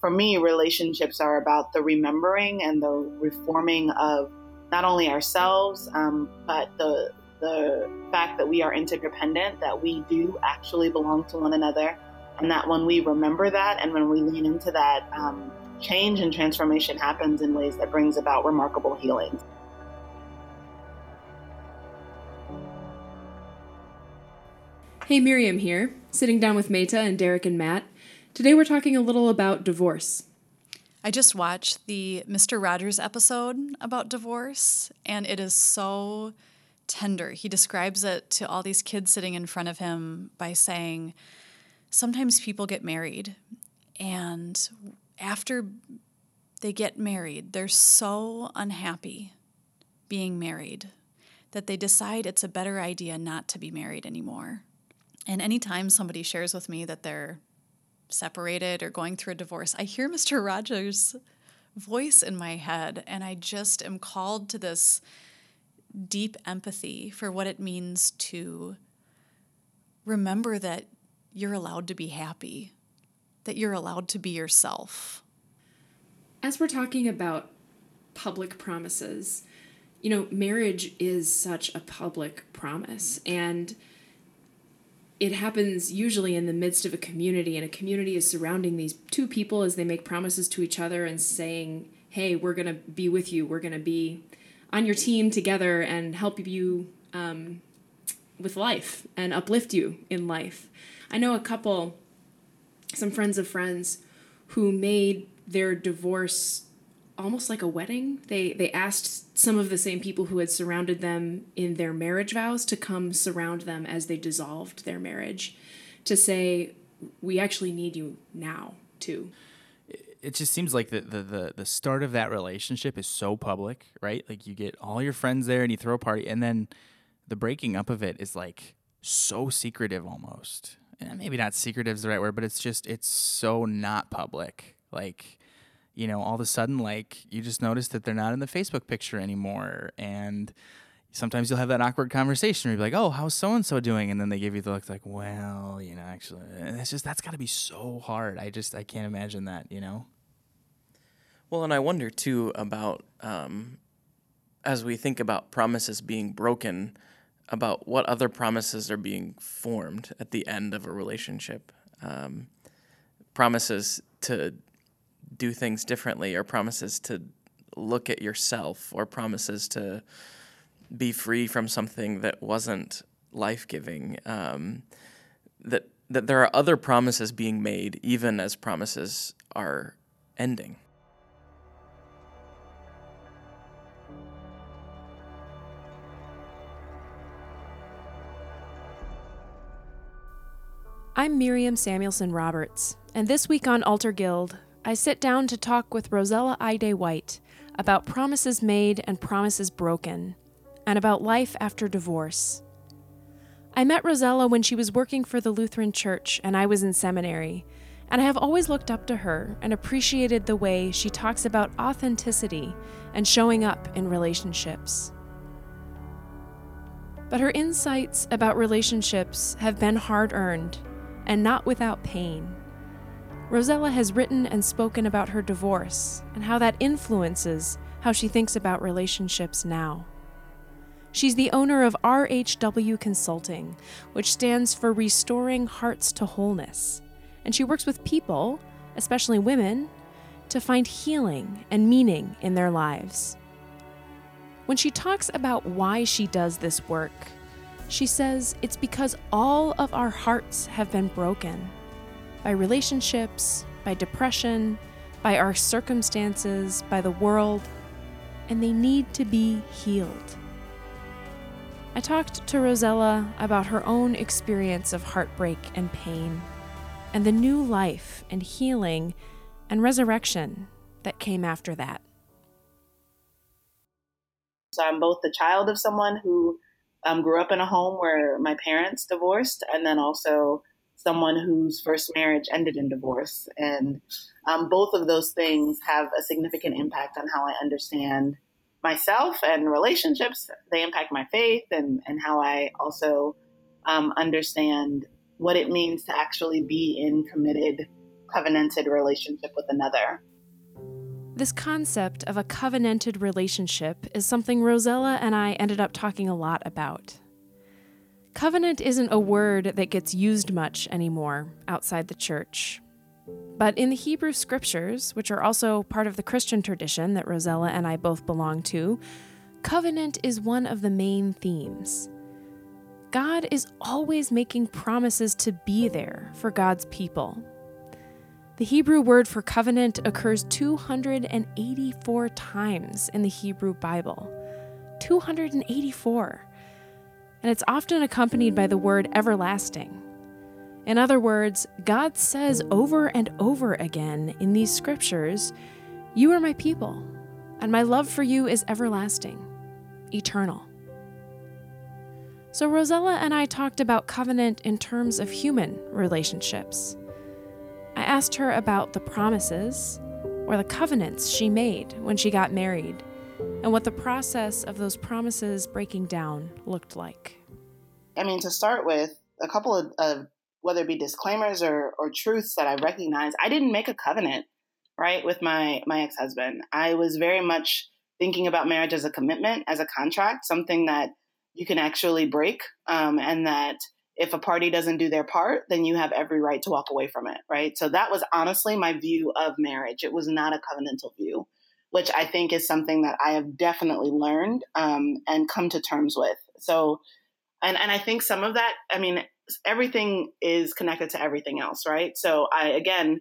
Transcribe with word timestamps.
for 0.00 0.10
me, 0.10 0.38
relationships 0.38 1.20
are 1.20 1.38
about 1.38 1.72
the 1.72 1.82
remembering 1.82 2.62
and 2.62 2.82
the 2.82 2.90
reforming 2.90 3.90
of 3.90 4.30
not 4.70 4.84
only 4.84 5.08
ourselves, 5.08 5.88
um, 5.94 6.28
but 6.46 6.70
the 6.78 7.10
the 7.40 7.88
fact 8.10 8.36
that 8.36 8.48
we 8.48 8.62
are 8.62 8.74
interdependent, 8.74 9.60
that 9.60 9.80
we 9.80 10.04
do 10.08 10.36
actually 10.42 10.90
belong 10.90 11.24
to 11.24 11.38
one 11.38 11.52
another, 11.52 11.96
and 12.38 12.50
that 12.50 12.66
when 12.66 12.84
we 12.84 13.00
remember 13.00 13.48
that 13.48 13.80
and 13.80 13.92
when 13.92 14.08
we 14.08 14.20
lean 14.20 14.44
into 14.44 14.72
that, 14.72 15.08
um, 15.12 15.50
change 15.80 16.18
and 16.18 16.32
transformation 16.32 16.96
happens 16.96 17.40
in 17.40 17.54
ways 17.54 17.76
that 17.76 17.92
brings 17.92 18.16
about 18.16 18.44
remarkable 18.44 18.96
healing. 18.96 19.38
Hey, 25.06 25.20
Miriam 25.20 25.58
here, 25.58 25.94
sitting 26.10 26.40
down 26.40 26.56
with 26.56 26.70
Meta 26.70 26.98
and 26.98 27.16
Derek 27.16 27.46
and 27.46 27.56
Matt. 27.56 27.84
Today 28.38 28.54
we're 28.54 28.64
talking 28.64 28.96
a 28.96 29.00
little 29.00 29.30
about 29.30 29.64
divorce. 29.64 30.22
I 31.02 31.10
just 31.10 31.34
watched 31.34 31.84
the 31.88 32.22
Mr. 32.28 32.62
Rogers 32.62 33.00
episode 33.00 33.56
about 33.80 34.08
divorce, 34.08 34.92
and 35.04 35.26
it 35.26 35.40
is 35.40 35.52
so 35.52 36.34
tender. 36.86 37.32
He 37.32 37.48
describes 37.48 38.04
it 38.04 38.30
to 38.30 38.48
all 38.48 38.62
these 38.62 38.80
kids 38.80 39.10
sitting 39.10 39.34
in 39.34 39.46
front 39.46 39.68
of 39.68 39.78
him 39.78 40.30
by 40.38 40.52
saying, 40.52 41.14
Sometimes 41.90 42.38
people 42.38 42.66
get 42.66 42.84
married, 42.84 43.34
and 43.98 44.68
after 45.18 45.66
they 46.60 46.72
get 46.72 46.96
married, 46.96 47.52
they're 47.52 47.66
so 47.66 48.52
unhappy 48.54 49.32
being 50.08 50.38
married 50.38 50.92
that 51.50 51.66
they 51.66 51.76
decide 51.76 52.24
it's 52.24 52.44
a 52.44 52.48
better 52.48 52.78
idea 52.78 53.18
not 53.18 53.48
to 53.48 53.58
be 53.58 53.72
married 53.72 54.06
anymore. 54.06 54.62
And 55.26 55.42
anytime 55.42 55.90
somebody 55.90 56.22
shares 56.22 56.54
with 56.54 56.68
me 56.68 56.84
that 56.84 57.02
they're 57.02 57.40
separated 58.08 58.82
or 58.82 58.90
going 58.90 59.16
through 59.16 59.32
a 59.32 59.36
divorce, 59.36 59.74
I 59.78 59.84
hear 59.84 60.08
Mr. 60.08 60.44
Rogers' 60.44 61.16
voice 61.76 62.22
in 62.22 62.36
my 62.36 62.56
head, 62.56 63.04
and 63.06 63.22
I 63.22 63.34
just 63.34 63.82
am 63.84 63.98
called 63.98 64.48
to 64.50 64.58
this 64.58 65.00
deep 66.08 66.36
empathy 66.46 67.10
for 67.10 67.30
what 67.30 67.46
it 67.46 67.60
means 67.60 68.10
to 68.12 68.76
remember 70.04 70.58
that 70.58 70.86
you're 71.32 71.52
allowed 71.52 71.88
to 71.88 71.94
be 71.94 72.08
happy, 72.08 72.72
that 73.44 73.56
you're 73.56 73.72
allowed 73.72 74.08
to 74.08 74.18
be 74.18 74.30
yourself. 74.30 75.22
As 76.42 76.58
we're 76.58 76.68
talking 76.68 77.08
about 77.08 77.50
public 78.14 78.58
promises, 78.58 79.44
you 80.00 80.10
know, 80.10 80.28
marriage 80.30 80.94
is 80.98 81.32
such 81.34 81.74
a 81.74 81.80
public 81.80 82.52
promise, 82.52 83.20
and 83.26 83.74
it 85.20 85.32
happens 85.32 85.92
usually 85.92 86.36
in 86.36 86.46
the 86.46 86.52
midst 86.52 86.84
of 86.84 86.94
a 86.94 86.96
community, 86.98 87.56
and 87.56 87.64
a 87.64 87.68
community 87.68 88.16
is 88.16 88.28
surrounding 88.30 88.76
these 88.76 88.94
two 89.10 89.26
people 89.26 89.62
as 89.62 89.74
they 89.74 89.84
make 89.84 90.04
promises 90.04 90.48
to 90.48 90.62
each 90.62 90.78
other 90.78 91.04
and 91.04 91.20
saying, 91.20 91.88
Hey, 92.10 92.36
we're 92.36 92.54
going 92.54 92.66
to 92.66 92.74
be 92.74 93.08
with 93.08 93.32
you, 93.32 93.44
we're 93.46 93.60
going 93.60 93.72
to 93.72 93.78
be 93.78 94.22
on 94.72 94.86
your 94.86 94.94
team 94.94 95.30
together 95.30 95.82
and 95.82 96.14
help 96.14 96.46
you 96.46 96.88
um, 97.12 97.60
with 98.38 98.56
life 98.56 99.06
and 99.16 99.34
uplift 99.34 99.74
you 99.74 99.98
in 100.08 100.28
life. 100.28 100.68
I 101.10 101.18
know 101.18 101.34
a 101.34 101.40
couple, 101.40 101.96
some 102.94 103.10
friends 103.10 103.38
of 103.38 103.48
friends, 103.48 103.98
who 104.48 104.72
made 104.72 105.28
their 105.46 105.74
divorce 105.74 106.62
almost 107.18 107.50
like 107.50 107.62
a 107.62 107.66
wedding. 107.66 108.20
They 108.28 108.52
they 108.52 108.70
asked 108.72 109.38
some 109.38 109.58
of 109.58 109.70
the 109.70 109.78
same 109.78 110.00
people 110.00 110.26
who 110.26 110.38
had 110.38 110.50
surrounded 110.50 111.00
them 111.00 111.46
in 111.56 111.74
their 111.74 111.92
marriage 111.92 112.32
vows 112.32 112.64
to 112.66 112.76
come 112.76 113.12
surround 113.12 113.62
them 113.62 113.84
as 113.84 114.06
they 114.06 114.16
dissolved 114.16 114.84
their 114.84 114.98
marriage 114.98 115.56
to 116.04 116.16
say 116.16 116.72
we 117.20 117.38
actually 117.38 117.72
need 117.72 117.94
you 117.94 118.16
now 118.32 118.74
too 118.98 119.30
it 120.22 120.34
just 120.34 120.52
seems 120.52 120.74
like 120.74 120.90
the, 120.90 121.00
the, 121.00 121.22
the 121.22 121.52
the 121.56 121.64
start 121.64 122.02
of 122.02 122.12
that 122.12 122.30
relationship 122.30 122.98
is 122.98 123.06
so 123.06 123.36
public, 123.36 123.86
right? 124.00 124.24
Like 124.28 124.46
you 124.46 124.54
get 124.54 124.76
all 124.80 125.02
your 125.02 125.12
friends 125.12 125.46
there 125.46 125.62
and 125.62 125.70
you 125.70 125.76
throw 125.76 125.94
a 125.94 125.98
party, 125.98 126.26
and 126.26 126.42
then 126.42 126.68
the 127.26 127.36
breaking 127.36 127.76
up 127.76 127.90
of 127.90 128.02
it 128.02 128.16
is 128.18 128.34
like 128.34 128.74
so 129.00 129.48
secretive 129.48 130.06
almost. 130.06 130.76
And 131.00 131.18
maybe 131.18 131.36
not 131.36 131.54
secretive 131.54 131.96
is 131.96 132.02
the 132.02 132.08
right 132.08 132.20
word, 132.20 132.34
but 132.34 132.44
it's 132.44 132.58
just 132.58 132.86
it's 132.86 133.06
so 133.06 133.64
not 133.64 134.10
public. 134.10 134.76
Like, 134.90 135.38
you 135.98 136.06
know, 136.06 136.22
all 136.22 136.36
of 136.36 136.40
a 136.40 136.46
sudden, 136.46 136.78
like 136.78 137.26
you 137.28 137.42
just 137.42 137.60
notice 137.60 137.88
that 137.88 138.04
they're 138.04 138.14
not 138.14 138.32
in 138.32 138.38
the 138.38 138.46
Facebook 138.46 138.86
picture 138.86 139.18
anymore, 139.18 139.90
and 139.98 140.52
sometimes 141.10 141.50
you'll 141.50 141.58
have 141.58 141.70
that 141.70 141.80
awkward 141.80 142.08
conversation 142.08 142.70
where 142.70 142.76
you're 142.76 142.86
like, 142.86 142.94
"Oh, 142.94 143.10
how's 143.10 143.34
so 143.34 143.52
and 143.56 143.66
so 143.66 143.80
doing?" 143.80 144.08
And 144.08 144.20
then 144.20 144.28
they 144.28 144.38
give 144.38 144.54
you 144.54 144.62
the 144.62 144.70
look 144.70 144.88
like, 144.88 145.00
"Well, 145.04 145.80
you 145.82 145.96
know, 145.96 146.02
actually," 146.02 146.44
and 146.56 146.78
it's 146.78 146.90
just 146.90 147.04
that's 147.04 147.20
got 147.20 147.32
to 147.32 147.38
be 147.38 147.48
so 147.48 147.98
hard. 147.98 148.38
I 148.38 148.48
just 148.48 148.76
I 148.76 148.84
can't 148.84 149.06
imagine 149.06 149.46
that, 149.46 149.72
you 149.72 149.80
know. 149.80 150.06
Well, 151.50 151.64
and 151.64 151.74
I 151.74 151.80
wonder 151.80 152.10
too 152.10 152.52
about 152.54 153.04
um, 153.20 153.78
as 154.64 154.84
we 154.84 154.96
think 154.96 155.18
about 155.18 155.50
promises 155.50 156.00
being 156.00 156.30
broken, 156.30 156.96
about 157.48 157.88
what 157.88 158.06
other 158.06 158.28
promises 158.28 158.88
are 158.88 158.96
being 158.96 159.34
formed 159.40 160.14
at 160.20 160.30
the 160.30 160.46
end 160.46 160.74
of 160.74 160.86
a 160.86 160.92
relationship. 160.92 161.72
Um, 162.00 162.46
promises 163.34 164.00
to 164.20 164.54
do 165.36 165.52
things 165.52 165.84
differently, 165.84 166.34
or 166.34 166.44
promises 166.44 166.98
to 167.00 167.22
look 167.76 168.10
at 168.10 168.22
yourself, 168.22 168.92
or 168.92 169.06
promises 169.06 169.68
to 169.68 170.02
be 170.96 171.12
free 171.12 171.46
from 171.46 171.68
something 171.68 172.20
that 172.20 172.42
wasn't 172.42 173.02
life 173.32 173.66
giving. 173.68 174.18
Um, 174.24 174.82
that 175.60 175.88
that 176.10 176.26
there 176.26 176.40
are 176.42 176.50
other 176.54 176.76
promises 176.76 177.32
being 177.32 177.62
made, 177.62 178.00
even 178.02 178.40
as 178.40 178.56
promises 178.56 179.34
are 179.54 179.94
ending. 180.38 180.76
I'm 191.14 191.36
Miriam 191.36 191.74
Samuelson 191.74 192.30
Roberts, 192.32 192.96
and 193.12 193.26
this 193.26 193.48
week 193.48 193.66
on 193.66 193.82
Alter 193.82 194.12
Guild, 194.12 194.56
I 194.88 194.94
sit 194.94 195.20
down 195.20 195.46
to 195.48 195.58
talk 195.58 195.92
with 195.92 196.08
Rozella 196.08 196.56
Haydée 196.56 196.94
White 196.94 197.40
about 197.78 198.06
promises 198.06 198.62
made 198.62 199.02
and 199.04 199.20
promises 199.20 199.68
broken, 199.68 200.34
and 200.86 200.96
about 200.96 201.20
life 201.20 201.54
after 201.60 201.88
divorce. 201.88 202.62
I 203.76 203.84
met 203.84 204.02
Rozella 204.02 204.48
when 204.48 204.62
she 204.62 204.74
was 204.74 204.90
working 204.90 205.24
for 205.24 205.42
the 205.42 205.50
Lutheran 205.50 205.92
Church 205.92 206.40
and 206.42 206.56
I 206.56 206.64
was 206.64 206.82
in 206.82 206.94
seminary, 206.94 207.66
and 208.08 208.22
I 208.22 208.24
have 208.24 208.38
always 208.38 208.70
looked 208.70 208.90
up 208.90 209.06
to 209.08 209.16
her 209.16 209.58
and 209.60 209.74
appreciated 209.74 210.46
the 210.46 210.56
way 210.56 210.90
she 210.90 211.10
talks 211.10 211.44
about 211.44 211.70
authenticity 211.78 212.74
and 213.12 213.28
showing 213.28 213.64
up 213.64 213.94
in 213.94 214.08
relationships. 214.08 215.12
But 217.28 217.40
her 217.40 217.50
insights 217.50 218.26
about 218.30 218.56
relationships 218.56 219.54
have 219.60 219.78
been 219.78 219.96
hard 219.96 220.32
earned 220.32 220.78
and 221.26 221.42
not 221.42 221.66
without 221.66 222.02
pain. 222.02 222.54
Rozella 223.50 223.90
has 223.90 224.12
written 224.12 224.46
and 224.46 224.62
spoken 224.62 225.06
about 225.06 225.30
her 225.30 225.40
divorce 225.40 226.22
and 226.34 226.44
how 226.44 226.58
that 226.58 226.76
influences 226.80 227.78
how 228.00 228.12
she 228.12 228.28
thinks 228.28 228.56
about 228.56 228.82
relationships 228.82 229.64
now. 229.64 230.04
She's 231.12 231.34
the 231.34 231.50
owner 231.52 231.82
of 231.82 231.96
RHW 232.04 233.00
Consulting, 233.00 233.76
which 234.12 234.30
stands 234.30 234.74
for 234.74 234.92
Restoring 234.92 235.66
Hearts 235.66 236.12
to 236.12 236.26
Wholeness, 236.26 237.00
and 237.46 237.54
she 237.54 237.64
works 237.64 237.86
with 237.86 238.04
people, 238.04 238.60
especially 238.96 239.38
women, 239.38 239.88
to 240.50 240.60
find 240.60 240.86
healing 240.86 241.64
and 241.70 241.88
meaning 241.88 242.36
in 242.42 242.54
their 242.54 242.70
lives. 242.70 243.38
When 244.66 244.76
she 244.76 244.90
talks 244.90 245.30
about 245.32 245.64
why 245.64 246.04
she 246.04 246.26
does 246.26 246.58
this 246.58 246.86
work, 246.86 247.12
she 247.88 248.06
says 248.06 248.54
it's 248.60 248.76
because 248.76 249.16
all 249.32 249.74
of 249.78 249.94
our 249.94 250.10
hearts 250.10 250.66
have 250.66 250.92
been 250.92 251.08
broken 251.08 251.70
by 252.44 252.50
relationships, 252.50 253.64
by 253.84 253.94
depression, 253.94 254.78
by 255.22 255.38
our 255.38 255.54
circumstances, 255.54 256.82
by 256.88 257.00
the 257.00 257.10
world, 257.10 257.62
and 258.48 258.62
they 258.62 258.72
need 258.72 259.12
to 259.14 259.24
be 259.24 259.60
healed. 259.72 260.36
I 261.94 262.00
talked 262.00 262.46
to 262.46 262.58
Rozella 262.58 263.28
about 263.38 263.66
her 263.66 263.84
own 263.84 264.14
experience 264.14 264.92
of 264.92 265.02
heartbreak 265.02 265.58
and 265.74 265.92
pain, 265.92 266.40
and 267.12 267.24
the 267.24 267.32
new 267.32 267.62
life 267.62 268.24
and 268.30 268.42
healing 268.42 269.14
and 269.68 269.82
resurrection 269.82 270.68
that 271.02 271.18
came 271.18 271.44
after 271.44 271.74
that. 271.74 272.00
So 274.70 274.84
I'm 274.84 275.00
both 275.00 275.18
the 275.22 275.34
child 275.36 275.68
of 275.68 275.78
someone 275.78 276.20
who 276.22 276.58
um, 277.06 277.22
grew 277.22 277.40
up 277.40 277.50
in 277.50 277.60
a 277.60 277.66
home 277.66 277.98
where 277.98 278.38
my 278.38 278.56
parents 278.64 279.06
divorced, 279.06 279.64
and 279.72 279.84
then 279.84 279.98
also 279.98 280.62
someone 280.98 281.38
whose 281.38 281.80
first 281.80 282.10
marriage 282.14 282.46
ended 282.52 282.76
in 282.76 282.88
divorce. 282.88 283.48
And 283.56 284.00
um, 284.48 284.68
both 284.68 284.94
of 284.94 285.06
those 285.06 285.30
things 285.30 285.78
have 285.86 286.06
a 286.18 286.22
significant 286.22 286.76
impact 286.76 287.16
on 287.16 287.26
how 287.32 287.46
I 287.46 287.54
understand 287.62 288.36
myself 288.82 289.38
and 289.44 289.70
relationships. 289.70 290.50
They 290.72 290.82
impact 290.82 291.12
my 291.12 291.24
faith 291.30 291.64
and, 291.70 292.00
and 292.06 292.20
how 292.20 292.42
I 292.42 292.70
also 292.80 293.36
um, 293.86 294.12
understand 294.16 295.06
what 295.36 295.56
it 295.56 295.70
means 295.70 296.04
to 296.04 296.18
actually 296.18 296.62
be 296.62 297.00
in 297.00 297.24
committed 297.24 297.86
covenanted 298.32 298.86
relationship 298.86 299.52
with 299.56 299.66
another. 299.68 300.20
This 301.36 301.52
concept 301.52 302.24
of 302.24 302.36
a 302.36 302.42
covenanted 302.42 303.22
relationship 303.22 304.06
is 304.12 304.26
something 304.26 304.60
Rozella 304.60 305.18
and 305.20 305.36
I 305.36 305.52
ended 305.52 305.80
up 305.80 305.92
talking 305.92 306.28
a 306.28 306.34
lot 306.34 306.60
about. 306.66 307.16
Covenant 308.38 308.80
isn't 308.80 309.12
a 309.12 309.18
word 309.18 309.72
that 309.74 309.90
gets 309.90 310.14
used 310.14 310.52
much 310.52 310.86
anymore 310.92 311.48
outside 311.66 312.06
the 312.06 312.14
church. 312.14 312.80
But 313.56 313.76
in 313.76 313.90
the 313.90 313.96
Hebrew 313.96 314.32
scriptures, 314.32 315.10
which 315.16 315.32
are 315.32 315.42
also 315.42 315.82
part 315.82 316.06
of 316.06 316.14
the 316.14 316.22
Christian 316.22 316.62
tradition 316.62 317.14
that 317.14 317.26
Rozella 317.26 317.68
and 317.70 317.84
I 317.84 317.96
both 317.96 318.26
belong 318.26 318.62
to, 318.62 319.00
covenant 319.64 320.18
is 320.22 320.40
one 320.40 320.66
of 320.66 320.82
the 320.82 320.88
main 320.88 321.32
themes. 321.32 322.08
God 323.10 323.48
is 323.50 323.66
always 323.80 324.30
making 324.30 324.68
promises 324.68 325.34
to 325.34 325.50
be 325.66 325.88
there 325.88 326.30
for 326.34 326.52
God's 326.52 326.84
people. 326.92 327.42
The 328.58 328.64
Hebrew 328.64 329.00
word 329.00 329.26
for 329.26 329.42
covenant 329.42 329.98
occurs 330.06 330.44
284 330.44 332.28
times 332.28 333.10
in 333.12 333.22
the 333.22 333.28
Hebrew 333.28 333.74
Bible. 333.74 334.32
284. 335.00 336.47
And 337.42 337.50
it's 337.50 337.64
often 337.68 338.02
accompanied 338.02 338.54
by 338.54 338.66
the 338.66 338.78
word 338.78 339.08
everlasting. 339.14 340.02
In 340.86 340.98
other 340.98 341.20
words, 341.20 341.66
God 341.84 342.16
says 342.16 342.62
over 342.70 343.08
and 343.08 343.30
over 343.38 343.74
again 343.74 344.34
in 344.40 344.52
these 344.52 344.72
scriptures, 344.72 345.52
You 346.14 346.32
are 346.32 346.40
my 346.40 346.54
people, 346.54 347.02
and 347.60 347.70
my 347.70 347.82
love 347.82 348.08
for 348.08 348.22
you 348.22 348.46
is 348.46 348.64
everlasting, 348.68 349.44
eternal. 350.12 350.64
So, 352.52 352.68
Rozella 352.68 353.18
and 353.18 353.34
I 353.34 353.44
talked 353.44 353.80
about 353.80 354.06
covenant 354.06 354.62
in 354.62 354.78
terms 354.78 355.20
of 355.20 355.30
human 355.30 355.78
relationships. 355.92 356.96
I 357.94 358.02
asked 358.02 358.34
her 358.36 358.52
about 358.52 358.94
the 358.94 359.00
promises 359.00 360.00
or 360.46 360.56
the 360.56 360.64
covenants 360.64 361.28
she 361.28 361.50
made 361.50 361.92
when 362.00 362.16
she 362.16 362.30
got 362.30 362.52
married 362.52 363.04
and 363.62 363.72
what 363.72 363.84
the 363.84 363.90
process 363.90 364.64
of 364.64 364.78
those 364.78 364.96
promises 364.96 365.66
breaking 365.66 366.06
down 366.06 366.50
looked 366.66 366.96
like. 366.96 367.38
I 368.16 368.24
mean, 368.24 368.40
to 368.40 368.50
start 368.50 368.86
with, 368.86 369.14
a 369.40 369.48
couple 369.48 369.74
of, 369.74 369.92
of 369.98 370.26
whether 370.60 370.82
it 370.82 370.88
be 370.88 370.98
disclaimers 370.98 371.62
or, 371.62 371.92
or 371.98 372.10
truths 372.14 372.54
that 372.56 372.66
I 372.66 372.74
recognize, 372.82 373.32
I 373.42 373.48
didn't 373.48 373.72
make 373.72 373.88
a 373.88 373.94
covenant, 373.94 374.46
right, 374.98 375.24
with 375.24 375.40
my, 375.42 375.82
my 375.86 376.02
ex 376.02 376.16
husband. 376.16 376.62
I 376.72 376.94
was 376.94 377.16
very 377.16 377.40
much 377.40 377.88
thinking 378.18 378.46
about 378.46 378.68
marriage 378.68 378.92
as 378.92 379.04
a 379.04 379.10
commitment, 379.10 379.64
as 379.68 379.80
a 379.80 379.86
contract, 379.86 380.44
something 380.44 380.86
that 380.86 381.10
you 381.54 381.66
can 381.66 381.78
actually 381.78 382.26
break, 382.26 382.62
um, 382.88 383.18
and 383.18 383.46
that 383.46 383.76
if 384.16 384.32
a 384.32 384.38
party 384.38 384.70
doesn't 384.70 384.98
do 384.98 385.08
their 385.08 385.24
part, 385.24 385.62
then 385.68 385.84
you 385.84 385.96
have 385.96 386.10
every 386.10 386.40
right 386.40 386.60
to 386.62 386.70
walk 386.70 386.86
away 386.90 387.06
from 387.06 387.28
it, 387.28 387.38
right? 387.48 387.78
So 387.78 387.88
that 387.88 388.10
was 388.10 388.24
honestly 388.32 388.76
my 388.76 388.92
view 388.98 389.32
of 389.36 389.54
marriage. 389.58 390.02
It 390.02 390.12
was 390.12 390.26
not 390.26 390.52
a 390.52 390.58
covenantal 390.58 391.12
view, 391.16 391.46
which 391.90 392.10
I 392.14 392.26
think 392.26 392.52
is 392.52 392.66
something 392.66 393.02
that 393.02 393.18
I 393.24 393.32
have 393.32 393.56
definitely 393.56 394.10
learned 394.10 394.62
um, 394.74 395.18
and 395.26 395.48
come 395.48 395.68
to 395.70 395.80
terms 395.80 396.14
with. 396.16 396.36
So, 396.58 397.00
and 397.62 397.76
and 397.76 397.90
I 397.90 397.98
think 397.98 398.22
some 398.22 398.44
of 398.44 398.54
that, 398.54 398.74
I 398.90 398.98
mean, 398.98 399.24
everything 399.64 400.30
is 400.40 400.74
connected 400.74 401.10
to 401.10 401.22
everything 401.22 401.60
else, 401.60 401.84
right? 401.86 402.16
So 402.16 402.46
I 402.52 402.68
again, 402.68 403.20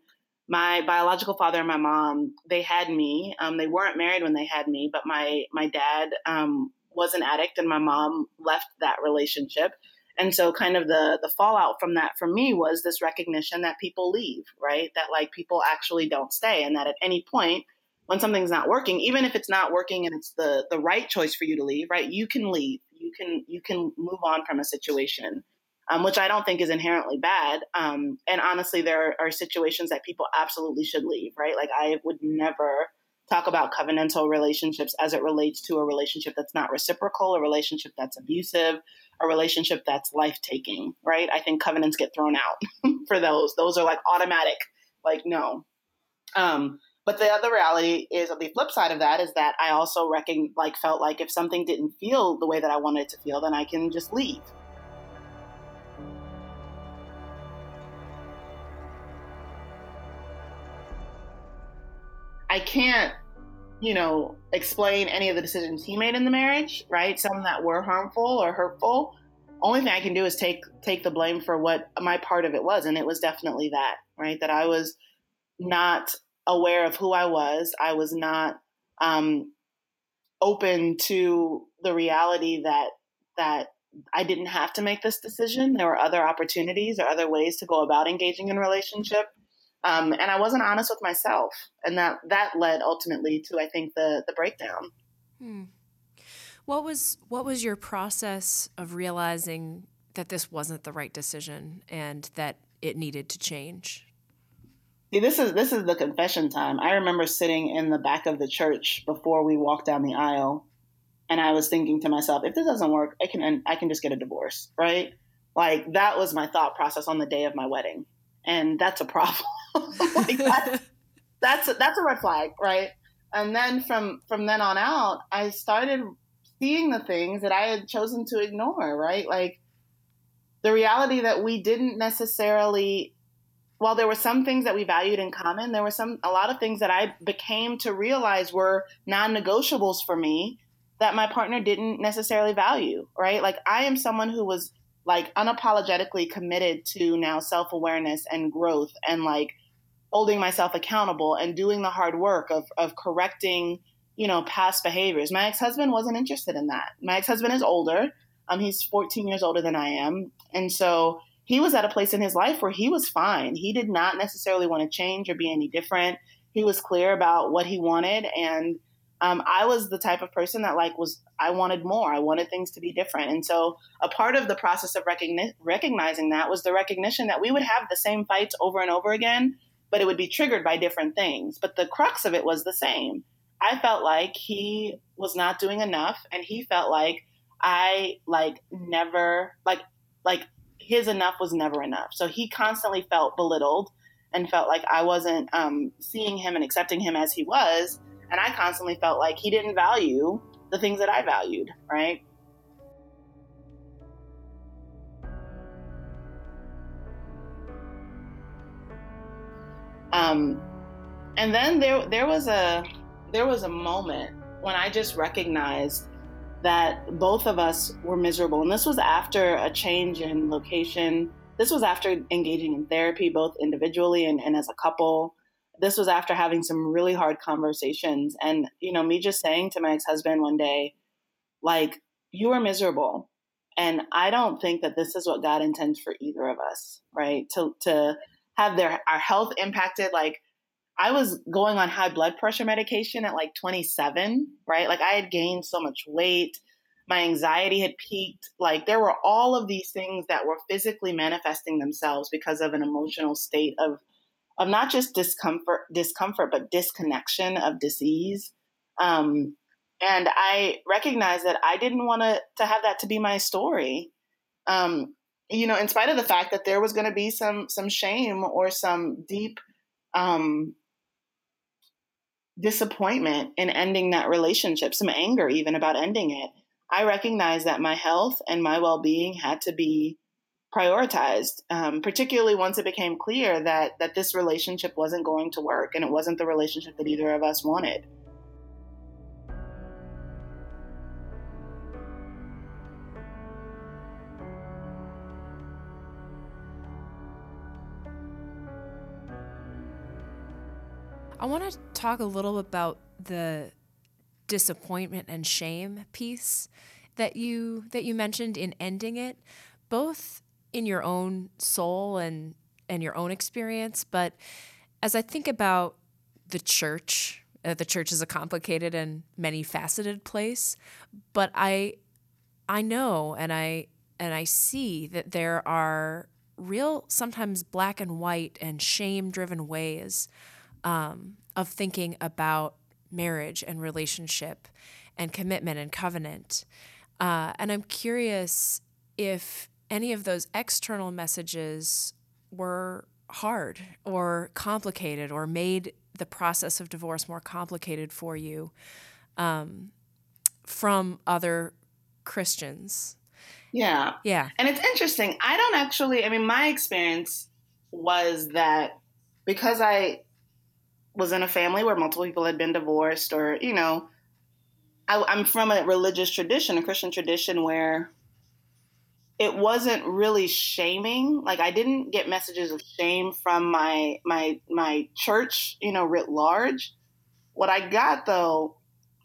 my 0.49 0.81
biological 0.85 1.35
father 1.35 1.59
and 1.59 1.67
my 1.67 1.77
mom, 1.77 2.35
they 2.49 2.61
had 2.61 2.89
me. 2.89 3.35
Um, 3.39 3.57
they 3.57 3.67
weren't 3.67 3.97
married 3.97 4.23
when 4.23 4.33
they 4.33 4.45
had 4.45 4.67
me, 4.67 4.89
but 4.91 5.03
my 5.05 5.43
my 5.53 5.67
dad 5.69 6.09
um, 6.25 6.71
was 6.91 7.13
an 7.13 7.23
addict, 7.23 7.57
and 7.57 7.67
my 7.67 7.79
mom 7.79 8.27
left 8.39 8.67
that 8.81 8.97
relationship. 9.03 9.71
And 10.19 10.33
so, 10.33 10.51
kind 10.51 10.75
of 10.75 10.87
the 10.87 11.19
the 11.21 11.31
fallout 11.37 11.75
from 11.79 11.95
that 11.95 12.13
for 12.17 12.27
me 12.27 12.53
was 12.53 12.81
this 12.83 13.01
recognition 13.01 13.61
that 13.61 13.79
people 13.79 14.11
leave, 14.11 14.43
right? 14.61 14.91
That 14.95 15.11
like 15.11 15.31
people 15.31 15.61
actually 15.69 16.09
don't 16.09 16.33
stay, 16.33 16.63
and 16.63 16.75
that 16.75 16.87
at 16.87 16.95
any 17.01 17.23
point 17.29 17.65
when 18.07 18.19
something's 18.19 18.51
not 18.51 18.68
working, 18.68 19.00
even 19.00 19.24
if 19.24 19.36
it's 19.36 19.50
not 19.50 19.71
working 19.71 20.06
and 20.06 20.15
it's 20.15 20.33
the 20.38 20.65
the 20.71 20.80
right 20.80 21.07
choice 21.07 21.36
for 21.36 21.45
you 21.45 21.57
to 21.57 21.63
leave, 21.63 21.88
right? 21.89 22.09
You 22.09 22.27
can 22.27 22.51
leave. 22.51 22.80
You 22.92 23.12
can 23.18 23.45
you 23.48 23.62
can 23.62 23.92
move 23.98 24.19
on 24.24 24.44
from 24.45 24.59
a 24.59 24.65
situation 24.65 25.44
um, 25.89 26.04
which 26.04 26.18
I 26.18 26.27
don't 26.27 26.45
think 26.45 26.62
is 26.62 26.69
inherently 26.69 27.18
bad. 27.18 27.62
Um, 27.74 28.18
and 28.27 28.42
honestly, 28.42 28.81
there 28.81 29.15
are 29.19 29.31
situations 29.31 29.89
that 29.89 30.04
people 30.04 30.25
absolutely 30.38 30.83
should 30.83 31.06
leave, 31.06 31.33
right? 31.38 31.56
Like 31.56 31.69
I 31.75 31.98
would 32.04 32.18
never 32.21 32.88
talk 33.30 33.48
about 33.48 33.74
covenantal 33.74 34.30
relationships 34.30 34.94
as 35.01 35.13
it 35.13 35.21
relates 35.21 35.62
to 35.62 35.75
a 35.77 35.86
relationship 35.86 36.33
that's 36.36 36.53
not 36.53 36.71
reciprocal, 36.71 37.36
a 37.36 37.42
relationship 37.42 37.92
that's 37.98 38.18
abusive, 38.18 38.75
a 39.21 39.27
relationship 39.27 39.83
that's 39.86 40.12
life 40.13 40.38
taking, 40.42 40.94
right? 41.06 41.30
I 41.31 41.39
think 41.39 41.62
covenants 41.62 41.98
get 41.98 42.13
thrown 42.13 42.36
out 42.36 42.62
for 43.07 43.19
those. 43.19 43.53
Those 43.57 43.77
are 43.77 43.86
like 43.86 44.00
automatic, 44.13 44.57
like 45.03 45.21
no. 45.25 45.65
Um, 46.36 46.80
but 47.07 47.19
the 47.19 47.31
other 47.31 47.50
reality 47.54 48.06
is, 48.12 48.30
on 48.30 48.38
the 48.38 48.50
flip 48.50 48.69
side 48.69 48.92
of 48.92 49.00
that, 49.00 49.21
is 49.21 49.33
that 49.36 49.56
I 49.65 49.69
also 49.69 50.09
reckon, 50.09 50.51
like, 50.57 50.75
felt 50.75 51.00
like 51.00 51.21
if 51.21 51.31
something 51.31 51.63
didn't 51.63 51.94
feel 52.01 52.38
the 52.38 52.45
way 52.45 52.59
that 52.59 52.69
I 52.69 52.75
wanted 52.75 53.04
it 53.04 53.09
to 53.12 53.18
feel, 53.19 53.39
then 53.39 53.54
I 53.54 53.63
can 53.63 53.89
just 53.89 54.12
leave, 54.12 54.42
I 62.50 62.59
can't, 62.59 63.13
you 63.80 63.94
know, 63.94 64.36
explain 64.51 65.07
any 65.07 65.30
of 65.30 65.38
the 65.38 65.42
decisions 65.42 65.86
he 65.86 65.95
made 65.95 66.13
in 66.15 66.25
the 66.25 66.31
marriage, 66.31 66.83
right? 66.89 67.18
Some 67.18 67.42
that 67.44 67.63
were 67.63 67.81
harmful 67.81 68.25
or 68.25 68.51
hurtful. 68.51 69.15
Only 69.62 69.80
thing 69.80 69.89
I 69.89 70.01
can 70.01 70.13
do 70.13 70.25
is 70.25 70.36
take 70.36 70.62
take 70.81 71.03
the 71.03 71.12
blame 71.12 71.39
for 71.39 71.57
what 71.57 71.89
my 72.01 72.18
part 72.18 72.44
of 72.44 72.53
it 72.53 72.63
was, 72.63 72.86
and 72.86 72.98
it 72.98 73.06
was 73.06 73.19
definitely 73.19 73.69
that, 73.69 73.95
right? 74.18 74.38
That 74.42 74.50
I 74.50 74.65
was 74.65 74.98
not 75.57 76.13
aware 76.47 76.85
of 76.85 76.95
who 76.95 77.11
I 77.11 77.25
was. 77.25 77.75
I 77.79 77.94
was 77.94 78.13
not 78.13 78.55
um, 79.01 79.51
open 80.41 80.97
to 81.03 81.65
the 81.83 81.94
reality 81.94 82.63
that 82.63 82.89
that 83.38 83.67
I 84.13 84.23
didn't 84.23 84.47
have 84.47 84.73
to 84.73 84.81
make 84.81 85.01
this 85.01 85.19
decision. 85.19 85.73
There 85.73 85.88
were 85.88 85.97
other 85.97 86.21
opportunities 86.21 86.99
or 86.99 87.07
other 87.07 87.29
ways 87.29 87.57
to 87.57 87.65
go 87.65 87.83
about 87.83 88.09
engaging 88.09 88.49
in 88.49 88.57
a 88.57 88.61
relationship. 88.61 89.25
Um, 89.83 90.11
and 90.11 90.23
I 90.23 90.39
wasn't 90.39 90.63
honest 90.63 90.89
with 90.89 90.99
myself, 91.01 91.53
and 91.83 91.97
that 91.97 92.17
that 92.29 92.53
led 92.57 92.81
ultimately 92.81 93.43
to 93.47 93.59
I 93.59 93.67
think 93.69 93.93
the 93.95 94.23
the 94.27 94.33
breakdown. 94.33 94.91
Hmm. 95.39 95.63
What 96.65 96.83
was 96.83 97.17
what 97.27 97.45
was 97.45 97.63
your 97.63 97.75
process 97.75 98.69
of 98.77 98.95
realizing 98.95 99.88
that 100.15 100.29
this 100.29 100.51
wasn't 100.51 100.83
the 100.83 100.91
right 100.91 101.13
decision 101.13 101.83
and 101.88 102.29
that 102.35 102.57
it 102.81 102.97
needed 102.97 103.29
to 103.29 103.39
change? 103.39 104.06
See, 105.13 105.21
this 105.21 105.39
is 105.39 105.54
this 105.54 105.71
is 105.71 105.86
the 105.86 105.95
confession 105.95 106.50
time. 106.50 106.79
I 106.79 106.96
remember 106.96 107.25
sitting 107.25 107.70
in 107.70 107.89
the 107.89 107.98
back 107.98 108.25
of 108.25 108.39
the 108.39 108.48
church 108.48 109.03
before 109.05 109.43
we 109.43 109.55
walked 109.55 109.86
down 109.86 110.03
the 110.03 110.15
aisle, 110.15 110.65
and 111.29 111.39
I 111.39 111.51
was 111.53 111.70
thinking 111.70 112.01
to 112.01 112.10
myself, 112.10 112.43
if 112.43 112.55
this 112.55 112.65
doesn't 112.65 112.91
work, 112.91 113.15
I 113.22 113.27
can 113.27 113.63
I 113.65 113.75
can 113.75 113.88
just 113.88 114.01
get 114.01 114.12
a 114.12 114.17
divorce, 114.17 114.70
right? 114.77 115.13
Like 115.55 115.93
that 115.93 116.17
was 116.17 116.34
my 116.34 116.48
thought 116.48 116.75
process 116.75 117.08
on 117.08 117.20
the 117.20 117.25
day 117.25 117.46
of 117.46 117.55
my 117.55 117.67
wedding, 117.67 118.05
and 118.46 118.77
that's 118.77 119.00
a 119.00 119.05
problem. 119.05 119.46
like 120.15 120.38
that's, 120.38 120.84
that's 121.41 121.67
a, 121.70 121.74
that's 121.74 121.98
a 121.98 122.03
red 122.03 122.20
flag, 122.20 122.51
right? 122.62 122.89
And 123.34 123.55
then 123.55 123.84
from 123.84 124.22
from 124.27 124.46
then 124.46 124.60
on 124.60 124.77
out, 124.77 125.22
I 125.31 125.51
started 125.51 126.01
seeing 126.60 126.89
the 126.89 127.00
things 127.00 127.43
that 127.43 127.53
I 127.53 127.67
had 127.67 127.88
chosen 127.88 128.25
to 128.25 128.39
ignore, 128.39 128.98
right? 128.98 129.25
Like 129.25 129.60
the 130.63 130.74
reality 130.74 131.22
that 131.22 131.43
we 131.43 131.62
didn't 131.62 131.98
necessarily 131.98 133.13
while 133.77 133.96
there 133.96 134.07
were 134.07 134.15
some 134.15 134.43
things 134.43 134.63
that 134.63 134.75
we 134.75 134.84
valued 134.84 135.19
in 135.19 135.31
common, 135.31 135.72
there 135.72 135.84
were 135.84 135.91
some 135.91 136.19
a 136.24 136.29
lot 136.29 136.50
of 136.50 136.60
things 136.60 136.79
that 136.79 136.89
I 136.89 137.13
became 137.24 137.77
to 137.79 137.93
realize 137.93 138.51
were 138.51 138.86
non-negotiables 139.05 139.98
for 140.05 140.15
me 140.15 140.60
that 141.00 141.15
my 141.15 141.27
partner 141.27 141.62
didn't 141.62 142.01
necessarily 142.01 142.53
value, 142.53 143.07
right? 143.17 143.41
Like 143.41 143.57
I 143.67 143.84
am 143.84 143.96
someone 143.98 144.29
who 144.29 144.43
was 144.43 144.72
like 145.05 145.34
unapologetically 145.36 146.29
committed 146.29 146.86
to 146.86 147.17
now 147.17 147.39
self-awareness 147.39 148.25
and 148.31 148.51
growth 148.51 148.91
and 149.07 149.24
like 149.24 149.53
holding 150.12 150.39
myself 150.39 150.74
accountable 150.74 151.36
and 151.36 151.55
doing 151.55 151.81
the 151.81 151.89
hard 151.89 152.19
work 152.19 152.50
of, 152.50 152.65
of 152.77 152.96
correcting, 152.96 153.79
you 154.15 154.27
know, 154.27 154.43
past 154.43 154.84
behaviors. 154.84 155.31
My 155.31 155.48
ex-husband 155.48 155.91
wasn't 155.91 156.17
interested 156.17 156.55
in 156.55 156.67
that. 156.67 156.89
My 157.01 157.17
ex-husband 157.17 157.53
is 157.53 157.62
older. 157.62 158.10
Um, 158.50 158.60
he's 158.60 158.81
14 158.81 159.27
years 159.27 159.43
older 159.43 159.62
than 159.62 159.75
I 159.75 159.89
am. 159.89 160.31
And 160.53 160.72
so 160.72 161.22
he 161.48 161.60
was 161.60 161.74
at 161.74 161.86
a 161.86 161.89
place 161.89 162.13
in 162.13 162.22
his 162.22 162.36
life 162.36 162.62
where 162.62 162.72
he 162.72 162.89
was 162.89 163.10
fine. 163.10 163.56
He 163.56 163.74
did 163.74 163.89
not 163.89 164.18
necessarily 164.18 164.68
want 164.68 164.84
to 164.84 164.96
change 164.96 165.30
or 165.30 165.36
be 165.36 165.51
any 165.51 165.68
different. 165.68 166.18
He 166.51 166.63
was 166.63 166.80
clear 166.80 167.13
about 167.13 167.51
what 167.51 167.66
he 167.66 167.80
wanted. 167.80 168.25
And 168.36 168.80
um, 169.22 169.42
I 169.48 169.66
was 169.66 169.89
the 169.89 169.98
type 169.98 170.22
of 170.22 170.32
person 170.32 170.62
that 170.62 170.75
like 170.75 170.98
was, 170.98 171.22
I 171.39 171.51
wanted 171.51 171.86
more. 171.86 172.13
I 172.13 172.20
wanted 172.20 172.50
things 172.50 172.72
to 172.72 172.82
be 172.82 172.92
different. 172.92 173.32
And 173.32 173.46
so 173.46 173.77
a 174.01 174.10
part 174.10 174.36
of 174.36 174.48
the 174.48 174.56
process 174.56 174.96
of 174.96 175.06
recogni- 175.06 175.54
recognizing 175.60 176.30
that 176.30 176.50
was 176.50 176.63
the 176.63 176.74
recognition 176.74 177.27
that 177.27 177.42
we 177.42 177.50
would 177.50 177.63
have 177.63 177.88
the 177.89 177.98
same 177.98 178.25
fights 178.25 178.56
over 178.60 178.80
and 178.80 178.92
over 178.92 179.12
again 179.12 179.58
but 179.89 180.01
it 180.01 180.06
would 180.06 180.18
be 180.18 180.27
triggered 180.27 180.63
by 180.63 180.77
different 180.77 181.16
things. 181.16 181.60
But 181.60 181.75
the 181.75 181.88
crux 181.88 182.25
of 182.25 182.34
it 182.34 182.44
was 182.44 182.63
the 182.63 182.74
same. 182.74 183.24
I 183.62 183.80
felt 183.80 184.04
like 184.04 184.36
he 184.36 185.00
was 185.16 185.36
not 185.36 185.60
doing 185.60 185.82
enough 185.82 186.20
and 186.32 186.44
he 186.44 186.63
felt 186.63 186.92
like 186.92 187.25
I 187.62 188.18
like 188.27 188.62
never 188.72 189.56
like 189.66 189.82
like 190.24 190.42
his 190.88 191.10
enough 191.10 191.36
was 191.39 191.51
never 191.51 191.84
enough. 191.84 192.13
So 192.13 192.27
he 192.27 192.48
constantly 192.48 193.06
felt 193.10 193.36
belittled 193.36 193.91
and 194.34 194.50
felt 194.50 194.70
like 194.70 194.84
I 194.89 195.03
wasn't 195.03 195.50
um, 195.53 195.91
seeing 196.00 196.38
him 196.38 196.56
and 196.56 196.63
accepting 196.63 197.01
him 197.01 197.15
as 197.15 197.34
he 197.34 197.44
was. 197.44 198.00
And 198.32 198.39
I 198.39 198.53
constantly 198.53 198.96
felt 198.96 199.20
like 199.20 199.38
he 199.38 199.51
didn't 199.51 199.75
value 199.75 200.41
the 200.72 200.79
things 200.79 201.00
that 201.00 201.10
I 201.10 201.24
valued, 201.24 201.70
right? 201.91 202.24
Um, 210.13 210.62
and 211.36 211.53
then 211.53 211.79
there 211.79 212.08
there 212.08 212.25
was 212.25 212.48
a 212.48 212.84
there 213.34 213.46
was 213.46 213.63
a 213.63 213.70
moment 213.70 214.36
when 214.62 214.74
I 214.74 214.89
just 214.89 215.15
recognized 215.15 216.08
that 216.63 217.19
both 217.19 217.47
of 217.47 217.59
us 217.59 217.93
were 218.03 218.17
miserable, 218.17 218.61
and 218.61 218.71
this 218.71 218.85
was 218.85 218.97
after 218.97 219.55
a 219.55 219.69
change 219.69 220.21
in 220.21 220.49
location. 220.49 221.31
This 221.57 221.71
was 221.71 221.83
after 221.83 222.21
engaging 222.31 222.73
in 222.73 222.85
therapy, 222.85 223.29
both 223.29 223.55
individually 223.61 224.25
and, 224.25 224.39
and 224.39 224.55
as 224.55 224.67
a 224.69 224.81
couple. 224.81 225.35
This 225.79 225.97
was 225.97 226.07
after 226.07 226.33
having 226.33 226.63
some 226.63 226.87
really 226.87 227.13
hard 227.13 227.39
conversations, 227.39 228.35
and 228.41 228.69
you 228.79 228.91
know, 228.91 229.03
me 229.03 229.19
just 229.19 229.41
saying 229.41 229.71
to 229.71 229.81
my 229.81 229.91
ex 229.93 230.05
husband 230.05 230.41
one 230.41 230.57
day, 230.57 230.95
like, 231.61 232.01
"You 232.31 232.51
are 232.51 232.59
miserable." 232.59 233.29
And 233.77 234.01
I 234.11 234.31
don't 234.31 234.59
think 234.59 234.81
that 234.81 234.95
this 234.95 235.15
is 235.15 235.27
what 235.27 235.43
God 235.43 235.61
intends 235.61 235.99
for 235.99 236.15
either 236.19 236.47
of 236.47 236.57
us, 236.59 237.01
right? 237.13 237.45
To 237.53 237.75
to 237.81 238.17
have 238.55 238.75
their 238.75 238.99
our 239.07 239.19
health 239.19 239.53
impacted. 239.57 240.09
Like 240.11 240.41
I 241.00 241.12
was 241.12 241.39
going 241.51 241.77
on 241.77 241.89
high 241.89 242.10
blood 242.10 242.38
pressure 242.39 242.66
medication 242.66 243.24
at 243.24 243.36
like 243.36 243.54
27, 243.60 244.48
right? 244.68 244.88
Like 244.88 245.01
I 245.01 245.13
had 245.13 245.32
gained 245.32 245.66
so 245.66 245.80
much 245.80 246.06
weight. 246.08 246.58
My 247.08 247.22
anxiety 247.22 247.80
had 247.80 247.94
peaked. 247.98 248.50
Like 248.60 248.86
there 248.86 249.00
were 249.00 249.13
all 249.24 249.56
of 249.56 249.68
these 249.68 249.92
things 249.92 250.25
that 250.27 250.46
were 250.46 250.58
physically 250.70 251.13
manifesting 251.13 251.80
themselves 251.80 252.30
because 252.32 252.62
of 252.62 252.74
an 252.74 252.82
emotional 252.82 253.36
state 253.36 253.75
of 253.80 254.00
of 254.60 254.68
not 254.68 254.89
just 254.89 255.13
discomfort 255.13 255.82
discomfort 255.94 256.50
but 256.51 256.72
disconnection 256.72 257.58
of 257.58 257.80
disease. 257.80 258.51
Um, 259.00 259.56
and 260.01 260.27
I 260.36 260.77
recognized 260.88 261.46
that 261.46 261.60
I 261.63 261.77
didn't 261.77 262.06
want 262.06 262.24
to 262.24 262.42
to 262.58 262.66
have 262.66 262.82
that 262.84 263.00
to 263.00 263.08
be 263.08 263.20
my 263.20 263.38
story. 263.38 264.12
Um, 264.66 265.13
you 265.50 265.68
know, 265.68 265.77
in 265.77 265.88
spite 265.88 266.10
of 266.10 266.18
the 266.18 266.24
fact 266.24 266.51
that 266.51 266.66
there 266.66 266.82
was 266.82 266.92
going 266.92 267.06
to 267.06 267.13
be 267.13 267.30
some 267.30 267.68
some 267.70 267.88
shame 267.88 268.44
or 268.44 268.72
some 268.72 269.24
deep 269.27 269.60
um, 270.13 270.74
disappointment 272.59 273.51
in 273.57 273.69
ending 273.69 274.11
that 274.11 274.29
relationship, 274.29 274.93
some 274.93 275.09
anger 275.09 275.47
even 275.49 275.75
about 275.75 275.95
ending 275.95 276.31
it, 276.31 276.49
I 276.91 277.03
recognized 277.03 277.67
that 277.67 277.81
my 277.81 277.95
health 277.95 278.41
and 278.47 278.63
my 278.63 278.79
well 278.79 279.01
being 279.01 279.33
had 279.33 279.61
to 279.61 279.73
be 279.73 280.17
prioritized. 280.75 281.61
Um, 281.69 282.01
particularly 282.01 282.55
once 282.55 282.77
it 282.77 282.85
became 282.85 283.17
clear 283.17 283.61
that 283.63 283.93
that 283.99 284.15
this 284.15 284.35
relationship 284.35 284.95
wasn't 284.97 285.25
going 285.25 285.51
to 285.51 285.61
work 285.61 285.95
and 285.95 286.03
it 286.03 286.11
wasn't 286.11 286.37
the 286.37 286.45
relationship 286.45 286.97
that 286.97 287.07
either 287.07 287.33
of 287.33 287.43
us 287.43 287.63
wanted. 287.63 288.05
Want 301.48 301.72
to 301.72 301.77
talk 301.94 302.20
a 302.20 302.25
little 302.25 302.58
about 302.60 303.00
the 303.22 303.72
disappointment 304.48 305.25
and 305.27 305.46
shame 305.46 306.06
piece 306.13 306.70
that 307.16 307.36
you 307.36 307.86
that 307.92 308.04
you 308.04 308.13
mentioned 308.13 308.58
in 308.58 308.74
ending 308.80 309.18
it, 309.18 309.38
both 309.89 310.42
in 310.74 310.86
your 310.86 311.04
own 311.04 311.50
soul 311.58 312.18
and 312.18 312.56
and 312.89 313.04
your 313.04 313.16
own 313.18 313.32
experience, 313.32 314.04
but 314.04 314.34
as 315.04 315.16
I 315.16 315.22
think 315.22 315.48
about 315.48 315.96
the 316.50 316.60
church, 316.60 317.44
uh, 317.66 317.74
the 317.74 317.86
church 317.86 318.12
is 318.12 318.22
a 318.22 318.25
complicated 318.25 318.96
and 318.96 319.24
many 319.36 319.63
faceted 319.63 320.24
place, 320.24 320.77
but 321.34 321.51
I 321.54 321.96
I 322.70 322.82
know 322.82 323.36
and 323.38 323.51
I 323.51 323.88
and 324.20 324.34
I 324.34 324.46
see 324.46 325.08
that 325.08 325.32
there 325.32 325.68
are 325.68 326.30
real 326.58 327.06
sometimes 327.08 327.63
black 327.63 328.00
and 328.00 328.20
white 328.20 328.58
and 328.62 328.82
shame 328.82 329.30
driven 329.30 329.68
ways 329.68 330.27
um, 330.88 331.36
of 331.58 331.67
thinking 331.67 332.15
about 332.22 332.75
marriage 333.12 333.62
and 333.67 333.82
relationship 333.82 334.70
and 335.17 335.34
commitment 335.34 335.77
and 335.77 335.91
covenant. 335.91 336.63
Uh, 337.20 337.51
and 337.60 337.74
I'm 337.74 337.84
curious 337.84 338.82
if 339.17 339.70
any 339.89 340.13
of 340.13 340.24
those 340.24 340.48
external 340.53 341.12
messages 341.12 342.13
were 342.51 343.06
hard 343.29 343.79
or 344.06 344.50
complicated 344.53 345.29
or 345.29 345.46
made 345.46 345.91
the 346.17 346.25
process 346.25 346.79
of 346.79 346.88
divorce 346.88 347.27
more 347.27 347.41
complicated 347.41 348.13
for 348.13 348.38
you 348.38 348.72
um, 349.38 349.91
from 350.65 351.20
other 351.27 351.74
Christians. 352.24 353.17
Yeah. 353.74 354.13
Yeah. 354.24 354.50
And 354.58 354.70
it's 354.70 354.79
interesting. 354.79 355.38
I 355.41 355.58
don't 355.58 355.75
actually, 355.75 356.24
I 356.24 356.29
mean, 356.29 356.46
my 356.46 356.67
experience 356.67 357.50
was 357.91 358.50
that 358.50 358.98
because 359.44 359.82
I 359.82 360.22
was 361.17 361.31
in 361.33 361.43
a 361.43 361.47
family 361.47 361.83
where 361.83 361.95
multiple 361.95 362.25
people 362.25 362.45
had 362.45 362.57
been 362.57 362.71
divorced, 362.71 363.33
or, 363.33 363.57
you 363.59 363.74
know, 363.74 364.09
I, 365.07 365.24
I'm 365.27 365.43
from 365.43 365.71
a 365.71 365.83
religious 365.83 366.29
tradition, 366.29 366.77
a 366.77 366.83
Christian 366.83 367.12
tradition 367.12 367.63
where 367.63 368.12
it 369.39 369.55
wasn't 369.55 370.05
really 370.05 370.47
shaming. 370.47 371.41
Like 371.43 371.59
I 371.59 371.71
didn't 371.71 372.12
get 372.12 372.29
messages 372.29 372.71
of 372.71 372.81
shame 372.81 373.31
from 373.31 373.71
my 373.71 374.19
my 374.25 374.59
my 374.69 375.09
church, 375.15 375.77
you 375.81 375.91
know, 375.91 376.05
writ 376.05 376.29
large. 376.29 376.93
What 377.53 377.69
I 377.69 377.88
got 377.88 378.25
though 378.25 378.77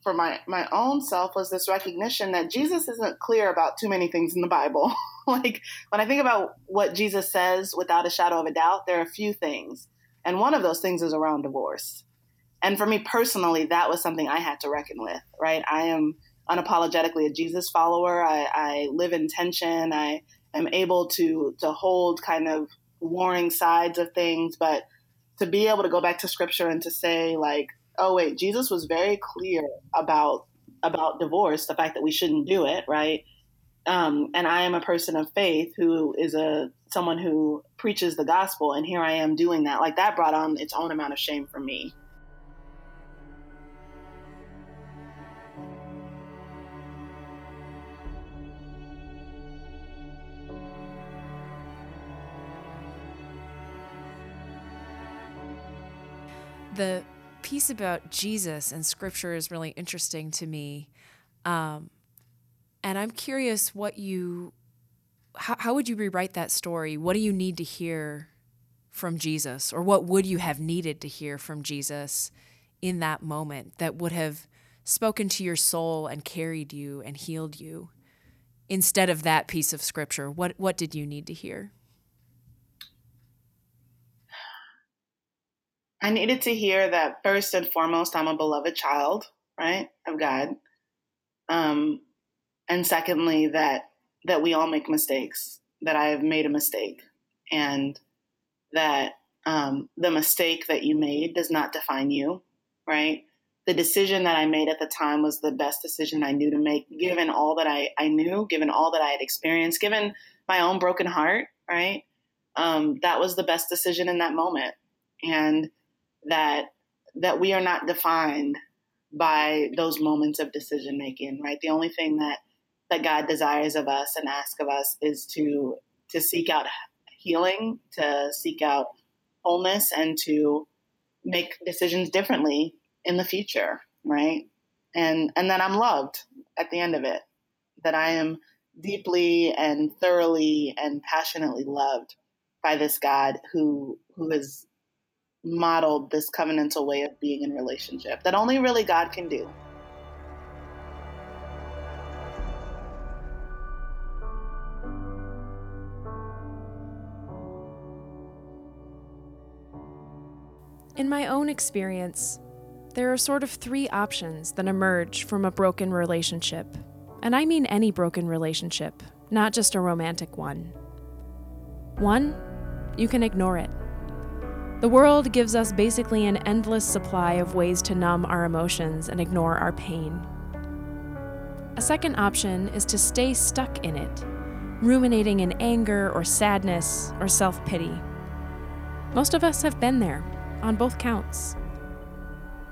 for 0.02 0.12
my 0.12 0.40
my 0.46 0.68
own 0.70 1.00
self 1.00 1.34
was 1.34 1.50
this 1.50 1.68
recognition 1.68 2.32
that 2.32 2.50
Jesus 2.50 2.88
isn't 2.88 3.20
clear 3.20 3.50
about 3.50 3.78
too 3.78 3.88
many 3.88 4.08
things 4.08 4.34
in 4.34 4.42
the 4.42 4.48
Bible. 4.48 4.94
like 5.26 5.62
when 5.88 6.00
I 6.00 6.06
think 6.06 6.20
about 6.20 6.54
what 6.66 6.94
Jesus 6.94 7.32
says 7.32 7.74
without 7.76 8.06
a 8.06 8.10
shadow 8.10 8.40
of 8.40 8.46
a 8.46 8.52
doubt, 8.52 8.86
there 8.86 8.98
are 8.98 9.02
a 9.02 9.06
few 9.06 9.32
things. 9.32 9.88
And 10.24 10.38
one 10.38 10.54
of 10.54 10.62
those 10.62 10.80
things 10.80 11.02
is 11.02 11.12
around 11.12 11.42
divorce. 11.42 12.04
And 12.62 12.78
for 12.78 12.86
me 12.86 13.00
personally, 13.00 13.66
that 13.66 13.88
was 13.88 14.00
something 14.00 14.28
I 14.28 14.38
had 14.38 14.60
to 14.60 14.70
reckon 14.70 14.96
with, 14.98 15.20
right? 15.40 15.64
I 15.68 15.82
am 15.82 16.14
unapologetically 16.48 17.26
a 17.26 17.32
Jesus 17.32 17.68
follower. 17.70 18.24
I, 18.24 18.46
I 18.52 18.88
live 18.92 19.12
in 19.12 19.28
tension. 19.28 19.92
I 19.92 20.22
am 20.54 20.68
able 20.68 21.08
to 21.08 21.54
to 21.60 21.72
hold 21.72 22.22
kind 22.22 22.48
of 22.48 22.68
warring 23.00 23.50
sides 23.50 23.98
of 23.98 24.12
things, 24.14 24.56
but 24.56 24.84
to 25.38 25.46
be 25.46 25.66
able 25.66 25.82
to 25.82 25.88
go 25.88 26.00
back 26.00 26.18
to 26.18 26.28
scripture 26.28 26.68
and 26.68 26.82
to 26.82 26.90
say 26.90 27.36
like, 27.36 27.66
oh 27.98 28.14
wait, 28.14 28.38
Jesus 28.38 28.70
was 28.70 28.84
very 28.84 29.18
clear 29.20 29.62
about 29.94 30.46
about 30.82 31.20
divorce, 31.20 31.66
the 31.66 31.74
fact 31.74 31.94
that 31.94 32.02
we 32.02 32.10
shouldn't 32.10 32.48
do 32.48 32.66
it, 32.66 32.84
right? 32.88 33.24
Um, 33.84 34.30
and 34.34 34.46
I 34.46 34.62
am 34.62 34.74
a 34.74 34.80
person 34.80 35.16
of 35.16 35.32
faith 35.32 35.74
who 35.76 36.14
is 36.16 36.34
a 36.34 36.70
someone 36.92 37.18
who 37.18 37.64
preaches 37.78 38.16
the 38.16 38.24
gospel, 38.24 38.74
and 38.74 38.86
here 38.86 39.00
I 39.00 39.12
am 39.12 39.34
doing 39.34 39.64
that. 39.64 39.80
Like 39.80 39.96
that 39.96 40.14
brought 40.14 40.34
on 40.34 40.58
its 40.58 40.72
own 40.72 40.92
amount 40.92 41.12
of 41.12 41.18
shame 41.18 41.46
for 41.46 41.58
me. 41.58 41.94
the 56.74 57.02
piece 57.42 57.70
about 57.70 58.10
Jesus 58.10 58.72
and 58.72 58.84
scripture 58.84 59.34
is 59.34 59.50
really 59.50 59.70
interesting 59.70 60.30
to 60.32 60.46
me. 60.46 60.88
Um, 61.44 61.90
and 62.82 62.98
I'm 62.98 63.10
curious 63.10 63.74
what 63.74 63.98
you, 63.98 64.52
how, 65.36 65.56
how 65.58 65.74
would 65.74 65.88
you 65.88 65.96
rewrite 65.96 66.34
that 66.34 66.50
story? 66.50 66.96
What 66.96 67.14
do 67.14 67.20
you 67.20 67.32
need 67.32 67.56
to 67.58 67.64
hear 67.64 68.28
from 68.90 69.18
Jesus? 69.18 69.72
Or 69.72 69.82
what 69.82 70.04
would 70.04 70.26
you 70.26 70.38
have 70.38 70.60
needed 70.60 71.00
to 71.00 71.08
hear 71.08 71.38
from 71.38 71.62
Jesus 71.62 72.30
in 72.80 73.00
that 73.00 73.22
moment 73.22 73.78
that 73.78 73.96
would 73.96 74.12
have 74.12 74.46
spoken 74.84 75.28
to 75.28 75.44
your 75.44 75.56
soul 75.56 76.06
and 76.06 76.24
carried 76.24 76.72
you 76.72 77.02
and 77.02 77.16
healed 77.16 77.60
you? 77.60 77.90
Instead 78.68 79.10
of 79.10 79.22
that 79.22 79.48
piece 79.48 79.72
of 79.72 79.82
scripture, 79.82 80.30
what, 80.30 80.54
what 80.56 80.76
did 80.76 80.94
you 80.94 81.06
need 81.06 81.26
to 81.26 81.32
hear? 81.32 81.72
I 86.02 86.10
needed 86.10 86.42
to 86.42 86.54
hear 86.54 86.90
that 86.90 87.18
first 87.22 87.54
and 87.54 87.70
foremost, 87.72 88.16
I'm 88.16 88.26
a 88.26 88.36
beloved 88.36 88.74
child, 88.74 89.26
right, 89.58 89.88
of 90.06 90.18
God. 90.18 90.56
Um, 91.48 92.00
and 92.72 92.86
secondly, 92.86 93.48
that 93.48 93.90
that 94.24 94.40
we 94.40 94.54
all 94.54 94.66
make 94.66 94.88
mistakes. 94.88 95.60
That 95.82 95.96
I 95.96 96.06
have 96.06 96.22
made 96.22 96.46
a 96.46 96.50
mistake, 96.50 97.02
and 97.50 97.98
that 98.72 99.12
um, 99.44 99.90
the 99.98 100.10
mistake 100.10 100.66
that 100.68 100.82
you 100.82 100.96
made 100.96 101.34
does 101.34 101.50
not 101.50 101.72
define 101.72 102.10
you, 102.10 102.42
right? 102.88 103.24
The 103.66 103.74
decision 103.74 104.24
that 104.24 104.36
I 104.36 104.46
made 104.46 104.68
at 104.68 104.78
the 104.78 104.86
time 104.86 105.22
was 105.22 105.40
the 105.40 105.52
best 105.52 105.82
decision 105.82 106.22
I 106.22 106.32
knew 106.32 106.50
to 106.50 106.58
make, 106.58 106.86
given 106.98 107.28
all 107.28 107.56
that 107.56 107.66
I, 107.66 107.90
I 107.98 108.08
knew, 108.08 108.46
given 108.48 108.70
all 108.70 108.90
that 108.92 109.02
I 109.02 109.10
had 109.10 109.20
experienced, 109.20 109.80
given 109.80 110.14
my 110.48 110.60
own 110.60 110.78
broken 110.78 111.06
heart, 111.06 111.48
right? 111.68 112.04
Um, 112.56 112.98
that 113.02 113.20
was 113.20 113.36
the 113.36 113.42
best 113.42 113.68
decision 113.68 114.08
in 114.08 114.18
that 114.18 114.34
moment 114.34 114.74
and 115.22 115.68
that 116.24 116.66
that 117.16 117.38
we 117.38 117.52
are 117.52 117.60
not 117.60 117.86
defined 117.86 118.56
by 119.12 119.68
those 119.76 120.00
moments 120.00 120.38
of 120.38 120.52
decision 120.52 120.96
making, 120.96 121.40
right? 121.42 121.58
The 121.60 121.68
only 121.68 121.90
thing 121.90 122.16
that 122.16 122.38
that 122.92 123.02
God 123.02 123.26
desires 123.26 123.74
of 123.74 123.88
us 123.88 124.16
and 124.16 124.28
asks 124.28 124.60
of 124.60 124.68
us 124.68 124.96
is 125.00 125.24
to 125.26 125.76
to 126.10 126.20
seek 126.20 126.50
out 126.50 126.66
healing, 127.18 127.78
to 127.92 128.28
seek 128.32 128.60
out 128.60 128.88
wholeness, 129.42 129.92
and 129.96 130.18
to 130.24 130.68
make 131.24 131.56
decisions 131.64 132.10
differently 132.10 132.74
in 133.04 133.16
the 133.16 133.24
future, 133.24 133.80
right? 134.04 134.42
And 134.94 135.32
and 135.36 135.48
that 135.50 135.62
I'm 135.62 135.74
loved 135.74 136.24
at 136.58 136.70
the 136.70 136.80
end 136.80 136.94
of 136.94 137.04
it, 137.04 137.22
that 137.82 137.94
I 137.94 138.10
am 138.10 138.38
deeply 138.78 139.54
and 139.54 139.90
thoroughly 139.98 140.74
and 140.76 141.02
passionately 141.02 141.64
loved 141.64 142.14
by 142.62 142.76
this 142.76 142.98
God 142.98 143.38
who 143.54 143.98
who 144.16 144.30
has 144.32 144.66
modeled 145.44 146.10
this 146.10 146.30
covenantal 146.30 146.86
way 146.86 147.02
of 147.02 147.18
being 147.20 147.42
in 147.42 147.52
relationship 147.52 148.22
that 148.22 148.34
only 148.34 148.58
really 148.58 148.84
God 148.84 149.12
can 149.12 149.28
do. 149.28 149.50
In 161.02 161.08
my 161.08 161.26
own 161.26 161.48
experience, 161.48 162.38
there 162.94 163.12
are 163.12 163.16
sort 163.16 163.42
of 163.42 163.50
three 163.50 163.88
options 163.88 164.52
that 164.52 164.68
emerge 164.68 165.24
from 165.24 165.44
a 165.44 165.50
broken 165.50 165.92
relationship. 165.92 166.76
And 167.24 167.34
I 167.34 167.44
mean 167.44 167.66
any 167.66 167.90
broken 167.90 168.28
relationship, 168.28 169.02
not 169.28 169.52
just 169.52 169.74
a 169.74 169.80
romantic 169.80 170.38
one. 170.38 170.72
One, 171.96 172.36
you 172.96 173.08
can 173.08 173.24
ignore 173.24 173.58
it. 173.58 173.68
The 174.80 174.88
world 174.88 175.32
gives 175.32 175.56
us 175.56 175.72
basically 175.72 176.26
an 176.26 176.36
endless 176.46 176.84
supply 176.84 177.32
of 177.32 177.56
ways 177.56 177.82
to 177.82 177.96
numb 177.96 178.24
our 178.24 178.44
emotions 178.44 179.08
and 179.08 179.20
ignore 179.20 179.58
our 179.58 179.72
pain. 179.72 180.24
A 181.78 181.82
second 181.82 182.14
option 182.14 182.68
is 182.68 182.84
to 182.84 182.96
stay 182.96 183.34
stuck 183.34 183.84
in 183.84 183.96
it, 183.96 184.24
ruminating 184.80 185.40
in 185.40 185.50
anger 185.60 186.12
or 186.12 186.22
sadness 186.22 187.12
or 187.18 187.26
self 187.26 187.64
pity. 187.64 188.00
Most 189.14 189.34
of 189.34 189.42
us 189.42 189.62
have 189.62 189.80
been 189.80 189.98
there, 189.98 190.24
on 190.62 190.76
both 190.76 190.98
counts. 190.98 191.56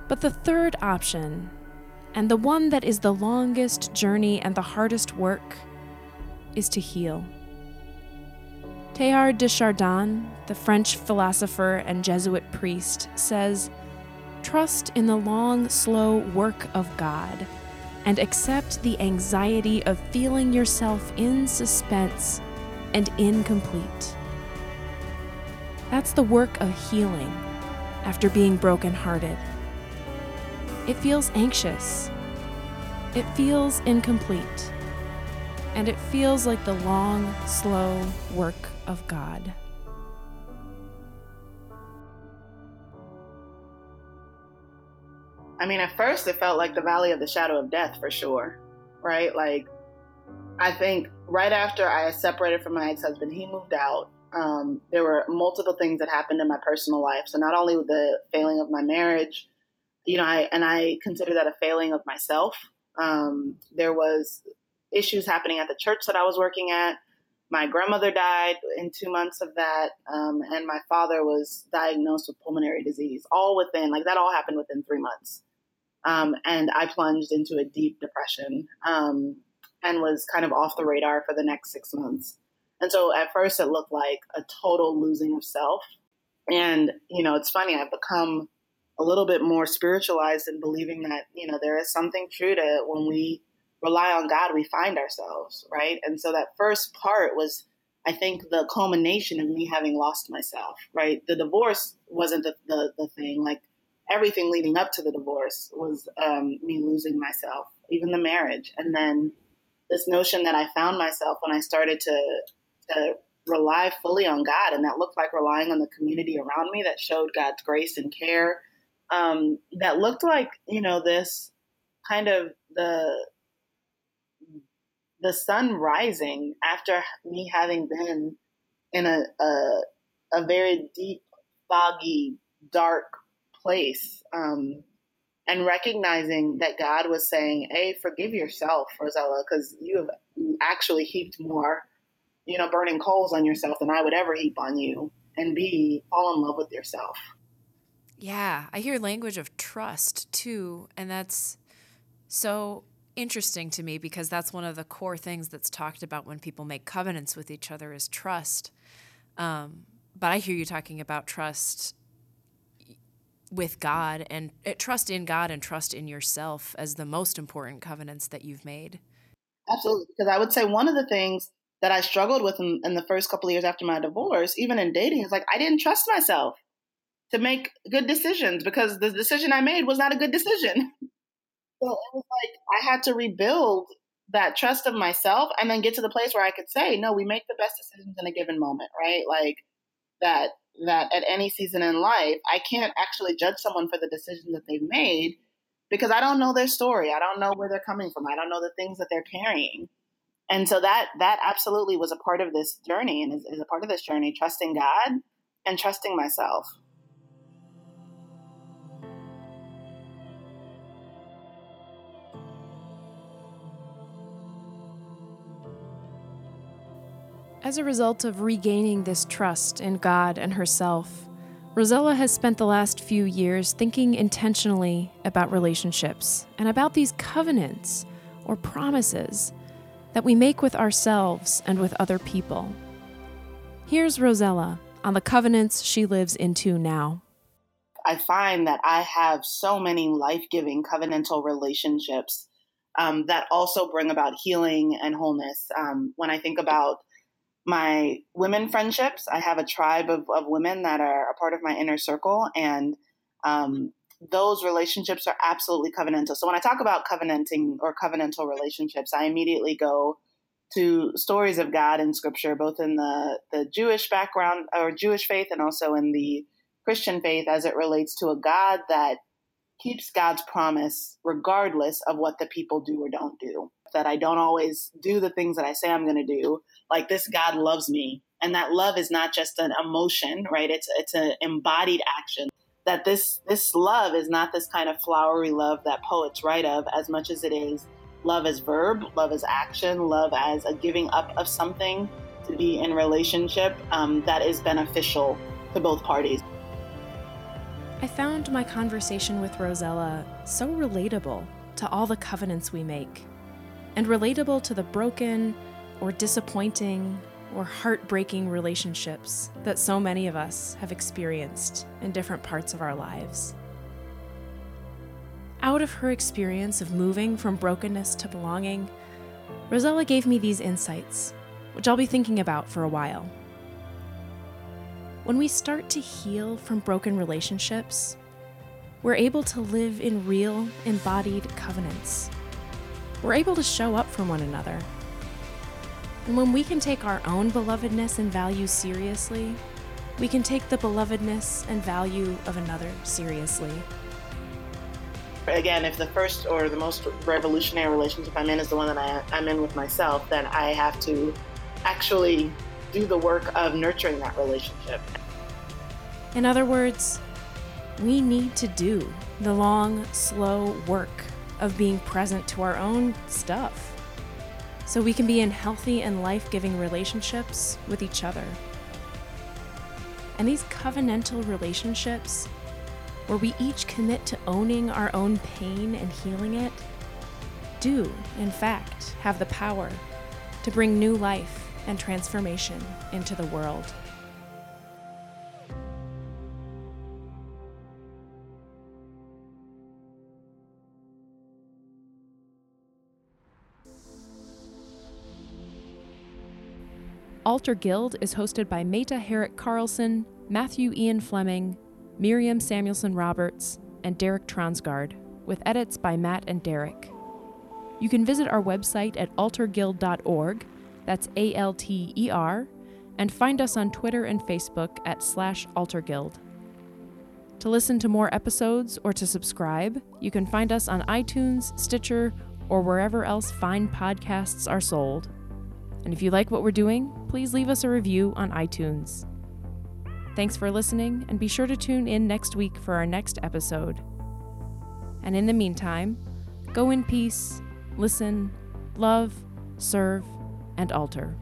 But 0.09 0.21
the 0.21 0.31
third 0.31 0.77
option, 0.83 1.51
and 2.15 2.29
the 2.31 2.37
one 2.37 2.71
that 2.71 2.85
is 2.85 2.99
the 2.99 3.15
longest 3.15 3.93
journey 3.93 4.41
and 4.41 4.55
the 4.55 4.63
hardest 4.63 5.17
work, 5.17 5.57
is 6.55 6.69
to 6.71 6.81
heal. 6.81 7.25
Teilhard 8.95 9.39
de 9.39 9.49
Chardin, 9.49 10.29
the 10.47 10.55
French 10.55 10.97
philosopher 10.97 11.77
and 11.87 12.05
Jesuit 12.05 12.51
priest, 12.53 13.09
says 13.15 13.71
Trust 14.43 14.91
in 14.95 15.07
the 15.07 15.17
long, 15.17 15.69
slow 15.69 16.19
work 16.19 16.67
of 16.75 16.89
God 16.97 17.47
and 18.05 18.19
accept 18.19 18.83
the 18.83 18.99
anxiety 19.01 19.85
of 19.85 19.99
feeling 20.11 20.53
yourself 20.53 21.13
in 21.17 21.47
suspense 21.47 22.41
and 22.95 23.11
incomplete. 23.19 24.17
That's 25.91 26.13
the 26.13 26.23
work 26.23 26.61
of 26.61 26.91
healing 26.91 27.33
after 28.05 28.31
being 28.31 28.57
brokenhearted. 28.57 29.37
It 30.89 30.97
feels 30.97 31.31
anxious. 31.35 32.11
It 33.15 33.25
feels 33.35 33.81
incomplete. 33.81 34.73
And 35.75 35.89
it 35.89 35.99
feels 35.99 36.47
like 36.47 36.65
the 36.65 36.75
long, 36.75 37.33
slow 37.47 38.07
work 38.35 38.69
of 38.87 39.07
God. 39.07 39.53
I 45.61 45.67
mean, 45.67 45.81
at 45.81 45.95
first 45.97 46.27
it 46.27 46.37
felt 46.37 46.57
like 46.57 46.75
the 46.75 46.81
valley 46.81 47.13
of 47.13 47.21
the 47.21 47.27
shadow 47.27 47.59
of 47.59 47.71
death 47.71 47.99
for 48.01 48.11
sure, 48.11 48.59
right? 49.03 49.37
Like, 49.37 49.69
I 50.59 50.73
think 50.73 51.09
right 51.27 51.53
after 51.53 51.89
I 51.89 52.11
separated 52.11 52.63
from 52.63 52.75
my 52.75 52.91
ex 52.91 53.03
husband, 53.03 53.33
he 53.33 53.47
moved 53.47 53.75
out. 53.75 54.09
Um, 54.33 54.81
there 54.93 55.03
were 55.03 55.25
multiple 55.29 55.75
things 55.75 55.99
that 55.99 56.09
happened 56.09 56.41
in 56.41 56.49
my 56.49 56.59
personal 56.63 57.03
life. 57.03 57.25
So, 57.27 57.39
not 57.39 57.55
only 57.55 57.77
the 57.77 58.21
failing 58.33 58.61
of 58.61 58.71
my 58.71 58.83
marriage, 58.83 59.49
you 60.05 60.17
know, 60.17 60.25
I, 60.25 60.49
and 60.53 60.65
I 60.65 60.99
consider 61.03 61.35
that 61.35 61.47
a 61.47 61.55
failing 61.61 61.93
of 61.93 62.01
myself. 62.07 62.57
Um, 62.99 63.57
there 63.75 63.93
was 63.93 64.43
issues 64.93 65.27
happening 65.27 65.59
at 65.59 65.69
the 65.69 65.77
church 65.79 66.07
that 66.07 66.17
I 66.17 66.25
was 66.25 66.39
working 66.39 66.71
at. 66.71 66.97
My 67.51 67.67
grandmother 67.67 68.13
died 68.13 68.57
in 68.77 68.91
two 68.97 69.11
months 69.11 69.41
of 69.41 69.49
that, 69.57 69.91
um, 70.13 70.41
and 70.53 70.67
my 70.67 70.79
father 70.89 71.25
was 71.25 71.67
diagnosed 71.73 72.27
with 72.29 72.41
pulmonary 72.41 72.85
disease. 72.85 73.27
All 73.33 73.57
within, 73.57 73.91
like 73.91 74.05
that, 74.05 74.17
all 74.17 74.33
happened 74.33 74.57
within 74.57 74.85
three 74.85 75.01
months. 75.01 75.43
Um, 76.05 76.35
and 76.45 76.71
I 76.75 76.87
plunged 76.87 77.33
into 77.33 77.59
a 77.59 77.65
deep 77.65 78.01
depression 78.01 78.69
um, 78.87 79.37
and 79.83 80.01
was 80.01 80.27
kind 80.33 80.45
of 80.45 80.53
off 80.53 80.77
the 80.77 80.85
radar 80.85 81.25
for 81.29 81.35
the 81.35 81.45
next 81.45 81.73
six 81.73 81.93
months. 81.93 82.39
And 82.81 82.91
so 82.91 83.15
at 83.15 83.33
first, 83.33 83.61
it 83.61 83.67
looked 83.67 83.93
like 83.93 84.21
a 84.35 84.43
total 84.63 85.01
losing 85.01 85.35
of 85.37 85.45
self. 85.45 85.83
And 86.51 86.93
you 87.09 87.23
know, 87.23 87.37
it's 87.37 87.51
funny. 87.51 87.77
I've 87.77 87.91
become 87.91 88.49
a 88.99 89.05
little 89.05 89.27
bit 89.27 89.43
more 89.43 89.67
spiritualized 89.67 90.49
in 90.49 90.61
believing 90.61 91.03
that 91.03 91.25
you 91.35 91.47
know 91.47 91.59
there 91.63 91.79
is 91.79 91.93
something 91.93 92.29
true 92.31 92.55
to 92.55 92.85
when 92.87 93.07
we 93.09 93.43
rely 93.83 94.13
on 94.13 94.29
God, 94.29 94.53
we 94.55 94.65
find 94.65 94.99
ourselves, 94.99 95.67
right? 95.73 95.99
And 96.05 96.21
so 96.21 96.33
that 96.33 96.49
first 96.57 96.93
part 96.95 97.33
was, 97.35 97.65
I 98.07 98.13
think, 98.13 98.43
the 98.51 98.69
culmination 98.73 99.41
of 99.41 99.49
me 99.49 99.67
having 99.67 99.97
lost 99.97 100.31
myself, 100.31 100.77
right? 100.93 101.23
The 101.27 101.37
divorce 101.37 101.97
wasn't 102.09 102.45
the, 102.45 102.55
the, 102.67 102.93
the 102.99 103.09
thing. 103.09 103.43
Like 103.43 103.63
everything 104.11 104.51
leading 104.51 104.77
up 104.77 104.93
to 104.93 105.03
the 105.03 105.13
divorce 105.13 105.71
was 105.75 106.09
um, 106.23 106.59
me 106.63 106.83
losing 106.85 107.19
myself, 107.19 107.69
even 107.91 108.11
the 108.11 108.19
marriage. 108.19 108.73
And 108.77 108.95
then 108.95 109.33
this 109.89 110.07
notion 110.07 110.43
that 110.45 110.55
I 110.55 110.67
found 110.75 110.99
myself 110.99 111.39
when 111.45 111.57
I 111.57 111.61
started 111.61 112.01
to, 112.01 112.41
to 112.91 113.15
rely 113.47 113.93
fully 114.03 114.27
on 114.27 114.43
God, 114.45 114.73
and 114.73 114.85
that 114.85 114.99
looked 114.99 115.17
like 115.17 115.33
relying 115.33 115.71
on 115.73 115.79
the 115.79 115.89
community 115.97 116.39
around 116.39 116.71
me 116.73 116.83
that 116.83 117.01
showed 117.01 117.31
God's 117.35 117.63
grace 117.65 117.97
and 117.97 118.13
care. 118.17 118.61
Um, 119.13 119.59
that 119.81 119.99
looked 119.99 120.23
like, 120.23 120.51
you 120.69 120.81
know, 120.81 121.03
this 121.03 121.51
kind 122.09 122.29
of 122.29 122.49
the 122.75 123.27
the 125.21 125.33
sun 125.33 125.75
rising 125.75 126.55
after 126.65 127.03
me 127.25 127.51
having 127.53 127.89
been 127.89 128.37
in 128.93 129.07
a, 129.07 129.25
a, 129.41 129.81
a 130.35 130.47
very 130.47 130.89
deep, 130.95 131.23
foggy, 131.69 132.39
dark 132.73 133.05
place. 133.63 134.23
Um, 134.33 134.83
and 135.47 135.67
recognizing 135.67 136.59
that 136.61 136.79
God 136.79 137.11
was 137.11 137.29
saying, 137.29 137.69
"Hey, 137.73 137.97
forgive 138.01 138.33
yourself, 138.33 138.89
Rozella, 139.01 139.43
because 139.49 139.77
you 139.81 139.97
have 139.97 140.11
actually 140.63 141.05
heaped 141.05 141.41
more, 141.41 141.83
you 142.51 142.59
know, 142.59 142.69
burning 142.71 142.99
coals 142.99 143.33
on 143.33 143.45
yourself 143.45 143.79
than 143.79 143.91
I 143.91 144.03
would 144.03 144.15
ever 144.15 144.35
heap 144.35 144.59
on 144.59 144.79
you." 144.79 145.11
And 145.37 145.55
be 145.55 146.03
fall 146.11 146.35
in 146.35 146.43
love 146.43 146.57
with 146.57 146.71
yourself. 146.73 147.17
Yeah, 148.19 148.67
I 148.73 148.81
hear 148.81 148.99
language 148.99 149.39
of 149.39 149.57
trust 149.57 150.31
too, 150.33 150.89
and 150.97 151.11
that's 151.11 151.57
so 152.29 152.85
interesting 153.17 153.71
to 153.71 153.83
me 153.83 153.99
because 153.99 154.29
that's 154.29 154.53
one 154.53 154.65
of 154.65 154.77
the 154.77 154.85
core 154.85 155.17
things 155.17 155.49
that's 155.49 155.71
talked 155.71 156.03
about 156.03 156.27
when 156.27 156.39
people 156.39 156.65
make 156.65 156.85
covenants 156.85 157.37
with 157.37 157.51
each 157.51 157.71
other 157.71 157.93
is 157.93 158.09
trust. 158.09 158.71
Um, 159.39 159.85
but 160.19 160.31
I 160.33 160.39
hear 160.39 160.55
you 160.55 160.65
talking 160.65 161.01
about 161.01 161.27
trust 161.27 161.95
with 163.51 163.81
God 163.81 164.27
and 164.31 164.51
uh, 164.67 164.73
trust 164.79 165.11
in 165.11 165.25
God 165.25 165.51
and 165.51 165.61
trust 165.61 165.93
in 165.93 166.07
yourself 166.07 166.75
as 166.79 166.95
the 166.95 167.07
most 167.07 167.39
important 167.39 167.81
covenants 167.81 168.29
that 168.29 168.45
you've 168.45 168.65
made. 168.65 169.01
Absolutely, 169.69 170.07
because 170.09 170.31
I 170.31 170.39
would 170.39 170.53
say 170.53 170.65
one 170.65 170.89
of 170.89 170.95
the 170.95 171.07
things 171.07 171.51
that 171.83 171.93
I 171.93 172.01
struggled 172.01 172.43
with 172.43 172.61
in, 172.61 172.81
in 172.85 172.95
the 172.95 173.05
first 173.09 173.31
couple 173.31 173.49
of 173.49 173.53
years 173.53 173.65
after 173.65 173.85
my 173.85 174.01
divorce, 174.01 174.55
even 174.59 174.79
in 174.79 174.93
dating, 174.93 175.25
is 175.25 175.33
like 175.33 175.47
I 175.53 175.59
didn't 175.59 175.81
trust 175.81 176.05
myself 176.09 176.55
to 177.33 177.39
make 177.39 177.71
good 177.91 178.07
decisions 178.07 178.65
because 178.65 178.99
the 178.99 179.11
decision 179.11 179.53
I 179.53 179.61
made 179.61 179.87
was 179.87 179.99
not 179.99 180.15
a 180.15 180.19
good 180.19 180.33
decision. 180.33 180.93
So 181.83 181.89
it 181.89 182.15
was 182.15 182.25
like 182.43 182.83
I 182.83 182.91
had 182.93 183.03
to 183.05 183.15
rebuild 183.15 183.87
that 184.33 184.57
trust 184.57 184.87
of 184.87 184.95
myself 184.95 185.51
and 185.59 185.71
then 185.71 185.81
get 185.81 185.95
to 185.95 186.03
the 186.03 186.11
place 186.11 186.35
where 186.35 186.45
I 186.45 186.51
could 186.51 186.69
say, 186.69 186.99
no, 186.99 187.13
we 187.13 187.25
make 187.25 187.45
the 187.49 187.57
best 187.59 187.75
decisions 187.81 188.17
in 188.19 188.27
a 188.27 188.33
given 188.33 188.61
moment, 188.61 188.91
right? 189.01 189.23
Like 189.27 189.57
that 190.21 190.51
that 190.87 191.13
at 191.15 191.25
any 191.27 191.51
season 191.51 191.83
in 191.83 192.01
life, 192.01 192.37
I 192.53 192.61
can't 192.71 192.93
actually 192.99 193.35
judge 193.37 193.57
someone 193.59 193.89
for 193.89 193.99
the 193.99 194.09
decision 194.09 194.53
that 194.53 194.63
they've 194.69 194.81
made 194.83 195.37
because 195.91 196.11
I 196.11 196.21
don't 196.21 196.39
know 196.39 196.53
their 196.53 196.69
story. 196.69 197.13
I 197.13 197.19
don't 197.19 197.41
know 197.41 197.53
where 197.57 197.69
they're 197.69 197.83
coming 197.85 198.11
from. 198.13 198.27
I 198.27 198.37
don't 198.37 198.51
know 198.51 198.61
the 198.61 198.73
things 198.77 198.99
that 198.99 199.09
they're 199.11 199.25
carrying. 199.25 199.89
And 200.51 200.69
so 200.69 200.81
that 200.81 201.11
that 201.21 201.39
absolutely 201.45 201.97
was 201.97 202.11
a 202.11 202.17
part 202.17 202.41
of 202.41 202.53
this 202.53 202.79
journey 202.87 203.23
and 203.23 203.33
is, 203.33 203.45
is 203.45 203.61
a 203.61 203.65
part 203.67 203.85
of 203.85 203.89
this 203.89 204.03
journey, 204.03 204.35
trusting 204.37 204.75
God 204.75 205.21
and 205.65 205.79
trusting 205.79 206.17
myself. 206.17 206.67
As 217.63 217.79
a 217.79 217.85
result 217.85 218.25
of 218.25 218.41
regaining 218.41 219.05
this 219.05 219.27
trust 219.27 219.81
in 219.81 219.99
God 219.99 220.39
and 220.39 220.55
herself, 220.55 221.29
Rozella 221.77 222.17
has 222.17 222.33
spent 222.33 222.59
the 222.59 222.67
last 222.67 223.01
few 223.01 223.25
years 223.25 223.73
thinking 223.73 224.15
intentionally 224.15 225.13
about 225.25 225.53
relationships 225.53 226.47
and 226.59 226.67
about 226.67 226.95
these 226.95 227.13
covenants 227.13 228.07
or 228.45 228.57
promises 228.57 229.53
that 230.13 230.25
we 230.25 230.35
make 230.35 230.63
with 230.63 230.75
ourselves 230.75 231.63
and 231.67 231.79
with 231.79 231.95
other 232.01 232.19
people. 232.19 232.75
Here's 233.87 234.19
Rozella 234.19 234.79
on 235.05 235.15
the 235.15 235.21
covenants 235.21 235.83
she 235.83 236.07
lives 236.07 236.37
into 236.37 236.79
now. 236.79 237.23
I 238.07 238.17
find 238.17 238.67
that 238.67 238.81
I 238.83 239.03
have 239.03 239.45
so 239.45 239.79
many 239.79 240.09
life 240.09 240.45
giving 240.51 240.83
covenantal 240.83 241.45
relationships 241.45 242.49
um, 242.99 243.27
that 243.27 243.47
also 243.51 243.91
bring 243.91 244.11
about 244.11 244.35
healing 244.43 244.99
and 245.01 245.15
wholeness. 245.15 245.67
Um, 245.77 246.13
when 246.17 246.31
I 246.31 246.39
think 246.39 246.59
about 246.59 246.99
my 247.67 248.19
women 248.35 248.69
friendships. 248.69 249.27
I 249.31 249.41
have 249.41 249.59
a 249.59 249.65
tribe 249.65 250.11
of, 250.11 250.25
of 250.35 250.45
women 250.47 250.83
that 250.83 251.01
are 251.01 251.31
a 251.31 251.35
part 251.35 251.55
of 251.55 251.61
my 251.63 251.77
inner 251.77 251.99
circle, 251.99 252.49
and 252.57 252.97
um, 253.45 253.93
those 254.21 254.65
relationships 254.65 255.27
are 255.27 255.37
absolutely 255.43 255.93
covenantal. 255.93 256.37
So 256.37 256.47
when 256.47 256.57
I 256.57 256.61
talk 256.61 256.81
about 256.81 257.05
covenanting 257.05 257.79
or 257.81 257.95
covenantal 257.95 258.49
relationships, 258.49 259.13
I 259.15 259.25
immediately 259.25 259.77
go 259.77 260.19
to 260.75 261.13
stories 261.17 261.59
of 261.59 261.73
God 261.73 262.01
in 262.01 262.15
Scripture, 262.15 262.55
both 262.55 262.77
in 262.79 262.97
the 262.97 263.41
the 263.51 263.67
Jewish 263.67 264.09
background 264.09 264.67
or 264.77 264.93
Jewish 264.93 265.27
faith, 265.27 265.49
and 265.51 265.61
also 265.61 265.95
in 265.95 266.13
the 266.13 266.45
Christian 266.85 267.21
faith, 267.21 267.49
as 267.49 267.65
it 267.65 267.77
relates 267.77 268.15
to 268.17 268.29
a 268.29 268.37
God 268.37 268.81
that 268.89 269.19
keeps 269.81 270.11
God's 270.11 270.43
promise 270.43 271.19
regardless 271.25 272.01
of 272.07 272.19
what 272.19 272.39
the 272.39 272.47
people 272.47 272.81
do 272.81 273.03
or 273.03 273.09
don't 273.09 273.39
do. 273.41 273.71
That 273.95 274.07
I 274.07 274.17
don't 274.17 274.39
always 274.39 274.93
do 275.03 275.19
the 275.19 275.31
things 275.31 275.57
that 275.57 275.65
I 275.65 275.73
say 275.73 275.91
I'm 275.91 276.05
going 276.05 276.25
to 276.25 276.43
do. 276.43 276.61
Like 276.91 277.09
this 277.09 277.27
God 277.27 277.57
loves 277.57 277.89
me. 277.89 278.23
And 278.43 278.55
that 278.55 278.73
love 278.73 278.97
is 278.97 279.11
not 279.11 279.35
just 279.35 279.59
an 279.59 279.73
emotion, 279.83 280.45
right? 280.51 280.71
It's 280.71 280.87
it's 280.99 281.15
an 281.15 281.33
embodied 281.41 282.01
action. 282.19 282.49
That 282.87 283.05
this 283.05 283.41
this 283.47 283.75
love 283.75 284.15
is 284.15 284.29
not 284.29 284.53
this 284.53 284.67
kind 284.67 284.89
of 284.89 285.01
flowery 285.01 285.51
love 285.51 285.81
that 285.85 286.03
poets 286.03 286.43
write 286.43 286.65
of 286.65 286.87
as 286.97 287.09
much 287.09 287.31
as 287.31 287.45
it 287.45 287.53
is 287.53 287.87
love 288.25 288.47
as 288.47 288.59
verb, 288.59 289.03
love 289.17 289.33
as 289.33 289.45
action, 289.49 290.09
love 290.09 290.33
as 290.35 290.65
a 290.65 290.75
giving 290.75 291.09
up 291.11 291.33
of 291.37 291.49
something 291.49 292.09
to 292.47 292.57
be 292.57 292.79
in 292.79 292.93
relationship 292.93 293.77
um, 293.91 294.23
that 294.27 294.43
is 294.43 294.61
beneficial 294.61 295.39
to 295.75 295.81
both 295.81 296.03
parties. 296.03 296.43
I 298.03 298.07
found 298.07 298.51
my 298.51 298.65
conversation 298.65 299.41
with 299.41 299.53
Rozella 299.53 300.25
so 300.49 300.69
relatable 300.69 301.47
to 301.77 301.89
all 301.91 302.07
the 302.07 302.17
covenants 302.17 302.73
we 302.73 302.83
make, 302.83 303.25
and 303.97 304.07
relatable 304.07 304.63
to 304.63 304.75
the 304.75 304.83
broken 304.83 305.55
or 306.01 306.13
disappointing 306.13 307.21
or 307.55 307.65
heartbreaking 307.65 308.49
relationships 308.49 309.51
that 309.65 309.79
so 309.79 309.99
many 309.99 310.27
of 310.27 310.37
us 310.37 310.75
have 310.81 310.93
experienced 310.93 311.87
in 312.01 312.13
different 312.13 312.43
parts 312.43 312.75
of 312.75 312.83
our 312.83 312.95
lives. 312.95 313.55
Out 315.63 315.83
of 315.83 315.93
her 315.93 316.11
experience 316.11 316.81
of 316.81 316.93
moving 316.93 317.37
from 317.37 317.57
brokenness 317.57 318.15
to 318.17 318.29
belonging, 318.29 318.89
Rozella 319.71 320.07
gave 320.07 320.27
me 320.27 320.39
these 320.39 320.61
insights, 320.61 321.35
which 321.75 321.87
I'll 321.87 321.97
be 321.97 322.07
thinking 322.07 322.41
about 322.41 322.69
for 322.69 322.83
a 322.83 322.89
while. 322.89 323.29
When 325.25 325.37
we 325.37 325.49
start 325.49 325.91
to 325.91 326.01
heal 326.01 326.57
from 326.57 326.79
broken 326.81 327.17
relationships, 327.17 328.17
we're 329.03 329.15
able 329.15 329.43
to 329.45 329.61
live 329.61 330.01
in 330.01 330.27
real, 330.27 330.69
embodied 330.87 331.49
covenants. 331.57 332.31
We're 333.23 333.35
able 333.35 333.55
to 333.55 333.63
show 333.63 333.97
up 333.97 334.11
for 334.11 334.25
one 334.25 334.41
another. 334.41 334.79
And 336.27 336.37
when 336.37 336.53
we 336.53 336.63
can 336.63 336.81
take 336.81 337.05
our 337.05 337.21
own 337.25 337.51
belovedness 337.51 338.19
and 338.19 338.31
value 338.31 338.67
seriously, 338.67 339.55
we 340.19 340.29
can 340.29 340.43
take 340.43 340.69
the 340.69 340.77
belovedness 340.79 341.67
and 341.69 341.83
value 341.83 342.37
of 342.47 342.57
another 342.57 342.91
seriously. 343.05 343.73
Again, 345.47 345.85
if 345.85 345.97
the 345.97 346.07
first 346.09 346.47
or 346.47 346.69
the 346.69 346.77
most 346.77 347.07
revolutionary 347.25 347.91
relationship 347.91 348.35
I'm 348.37 348.51
in 348.51 348.61
is 348.61 348.69
the 348.69 348.77
one 348.77 348.87
that 348.87 348.99
I, 348.99 349.23
I'm 349.35 349.49
in 349.49 349.63
with 349.63 349.75
myself, 349.75 350.29
then 350.29 350.47
I 350.47 350.73
have 350.73 351.01
to 351.01 351.33
actually 351.85 352.53
do 352.93 353.07
the 353.07 353.17
work 353.17 353.51
of 353.57 353.75
nurturing 353.75 354.19
that 354.19 354.37
relationship. 354.37 355.01
In 356.35 356.45
other 356.45 356.65
words, 356.65 357.19
we 358.03 358.21
need 358.21 358.55
to 358.57 358.69
do 358.69 359.13
the 359.41 359.53
long, 359.53 360.05
slow 360.13 360.77
work 360.87 361.25
of 361.61 361.77
being 361.79 361.99
present 362.01 362.47
to 362.49 362.63
our 362.63 362.77
own 362.77 363.15
stuff 363.27 364.00
so 364.91 365.01
we 365.01 365.15
can 365.15 365.25
be 365.25 365.39
in 365.41 365.53
healthy 365.53 366.03
and 366.03 366.21
life 366.21 366.51
giving 366.51 366.77
relationships 366.77 367.79
with 367.87 368.03
each 368.03 368.25
other. 368.25 368.43
And 370.37 370.49
these 370.49 370.65
covenantal 370.65 371.47
relationships, 371.47 372.47
where 373.29 373.39
we 373.39 373.55
each 373.61 373.87
commit 373.87 374.27
to 374.27 374.39
owning 374.49 374.91
our 374.91 375.09
own 375.15 375.39
pain 375.39 375.95
and 375.95 376.11
healing 376.11 376.55
it, 376.55 376.73
do, 377.79 378.13
in 378.41 378.51
fact, 378.51 379.11
have 379.21 379.39
the 379.39 379.47
power 379.47 379.89
to 380.65 380.73
bring 380.73 380.99
new 380.99 381.17
life 381.17 381.69
and 381.87 381.97
transformation 381.97 382.85
into 383.13 383.37
the 383.37 383.47
world. 383.47 383.95
Alter 397.51 397.75
Guild 397.75 398.15
is 398.21 398.33
hosted 398.33 398.69
by 398.69 398.85
Meta 398.85 399.19
Herrick 399.19 399.57
Carlson, 399.57 400.25
Matthew 400.49 400.93
Ian 400.95 401.19
Fleming, 401.19 401.77
Miriam 402.17 402.61
Samuelson 402.61 403.13
Roberts, 403.13 403.81
and 404.05 404.17
Derek 404.17 404.47
Transgard, 404.47 405.15
with 405.47 405.61
edits 405.67 405.97
by 405.97 406.17
Matt 406.17 406.45
and 406.47 406.63
Derek. 406.63 407.11
You 407.99 408.09
can 408.09 408.25
visit 408.25 408.47
our 408.47 408.63
website 408.63 409.21
at 409.21 409.35
alterguild.org 409.35 410.65
that's 411.07 411.29
A 411.37 411.53
L 411.57 411.75
T 411.75 412.13
E 412.17 412.31
R, 412.31 412.69
and 413.19 413.33
find 413.33 413.61
us 413.61 413.77
on 413.77 413.91
Twitter 413.91 414.27
and 414.27 414.41
Facebook 414.43 414.99
at 415.05 415.21
slash 415.21 415.67
alterguild. 415.77 416.35
To 417.59 417.69
listen 417.69 417.99
to 417.99 418.09
more 418.09 418.33
episodes 418.33 418.97
or 419.03 419.13
to 419.15 419.27
subscribe, 419.27 420.01
you 420.21 420.31
can 420.31 420.47
find 420.47 420.71
us 420.71 420.87
on 420.87 421.03
iTunes, 421.09 421.77
Stitcher, 421.77 422.33
or 422.69 422.81
wherever 422.81 423.25
else 423.25 423.51
fine 423.51 423.89
podcasts 423.89 424.71
are 424.71 424.81
sold. 424.81 425.29
And 426.05 426.13
if 426.15 426.23
you 426.23 426.31
like 426.31 426.51
what 426.51 426.63
we're 426.63 426.71
doing, 426.71 427.13
please 427.29 427.53
leave 427.53 427.69
us 427.69 427.85
a 427.85 427.89
review 427.89 428.33
on 428.37 428.51
iTunes. 428.53 429.27
Thanks 430.37 430.57
for 430.57 430.71
listening, 430.71 431.25
and 431.29 431.39
be 431.39 431.49
sure 431.49 431.67
to 431.67 431.77
tune 431.77 432.09
in 432.09 432.27
next 432.27 432.57
week 432.57 432.77
for 432.79 432.95
our 432.95 433.07
next 433.07 433.39
episode. 433.43 434.01
And 435.23 435.37
in 435.37 435.47
the 435.47 435.53
meantime, 435.53 436.17
go 436.73 436.91
in 436.91 437.05
peace, 437.05 437.61
listen, 437.97 438.51
love, 438.97 439.35
serve, 439.77 440.25
and 440.79 440.93
alter. 440.93 441.37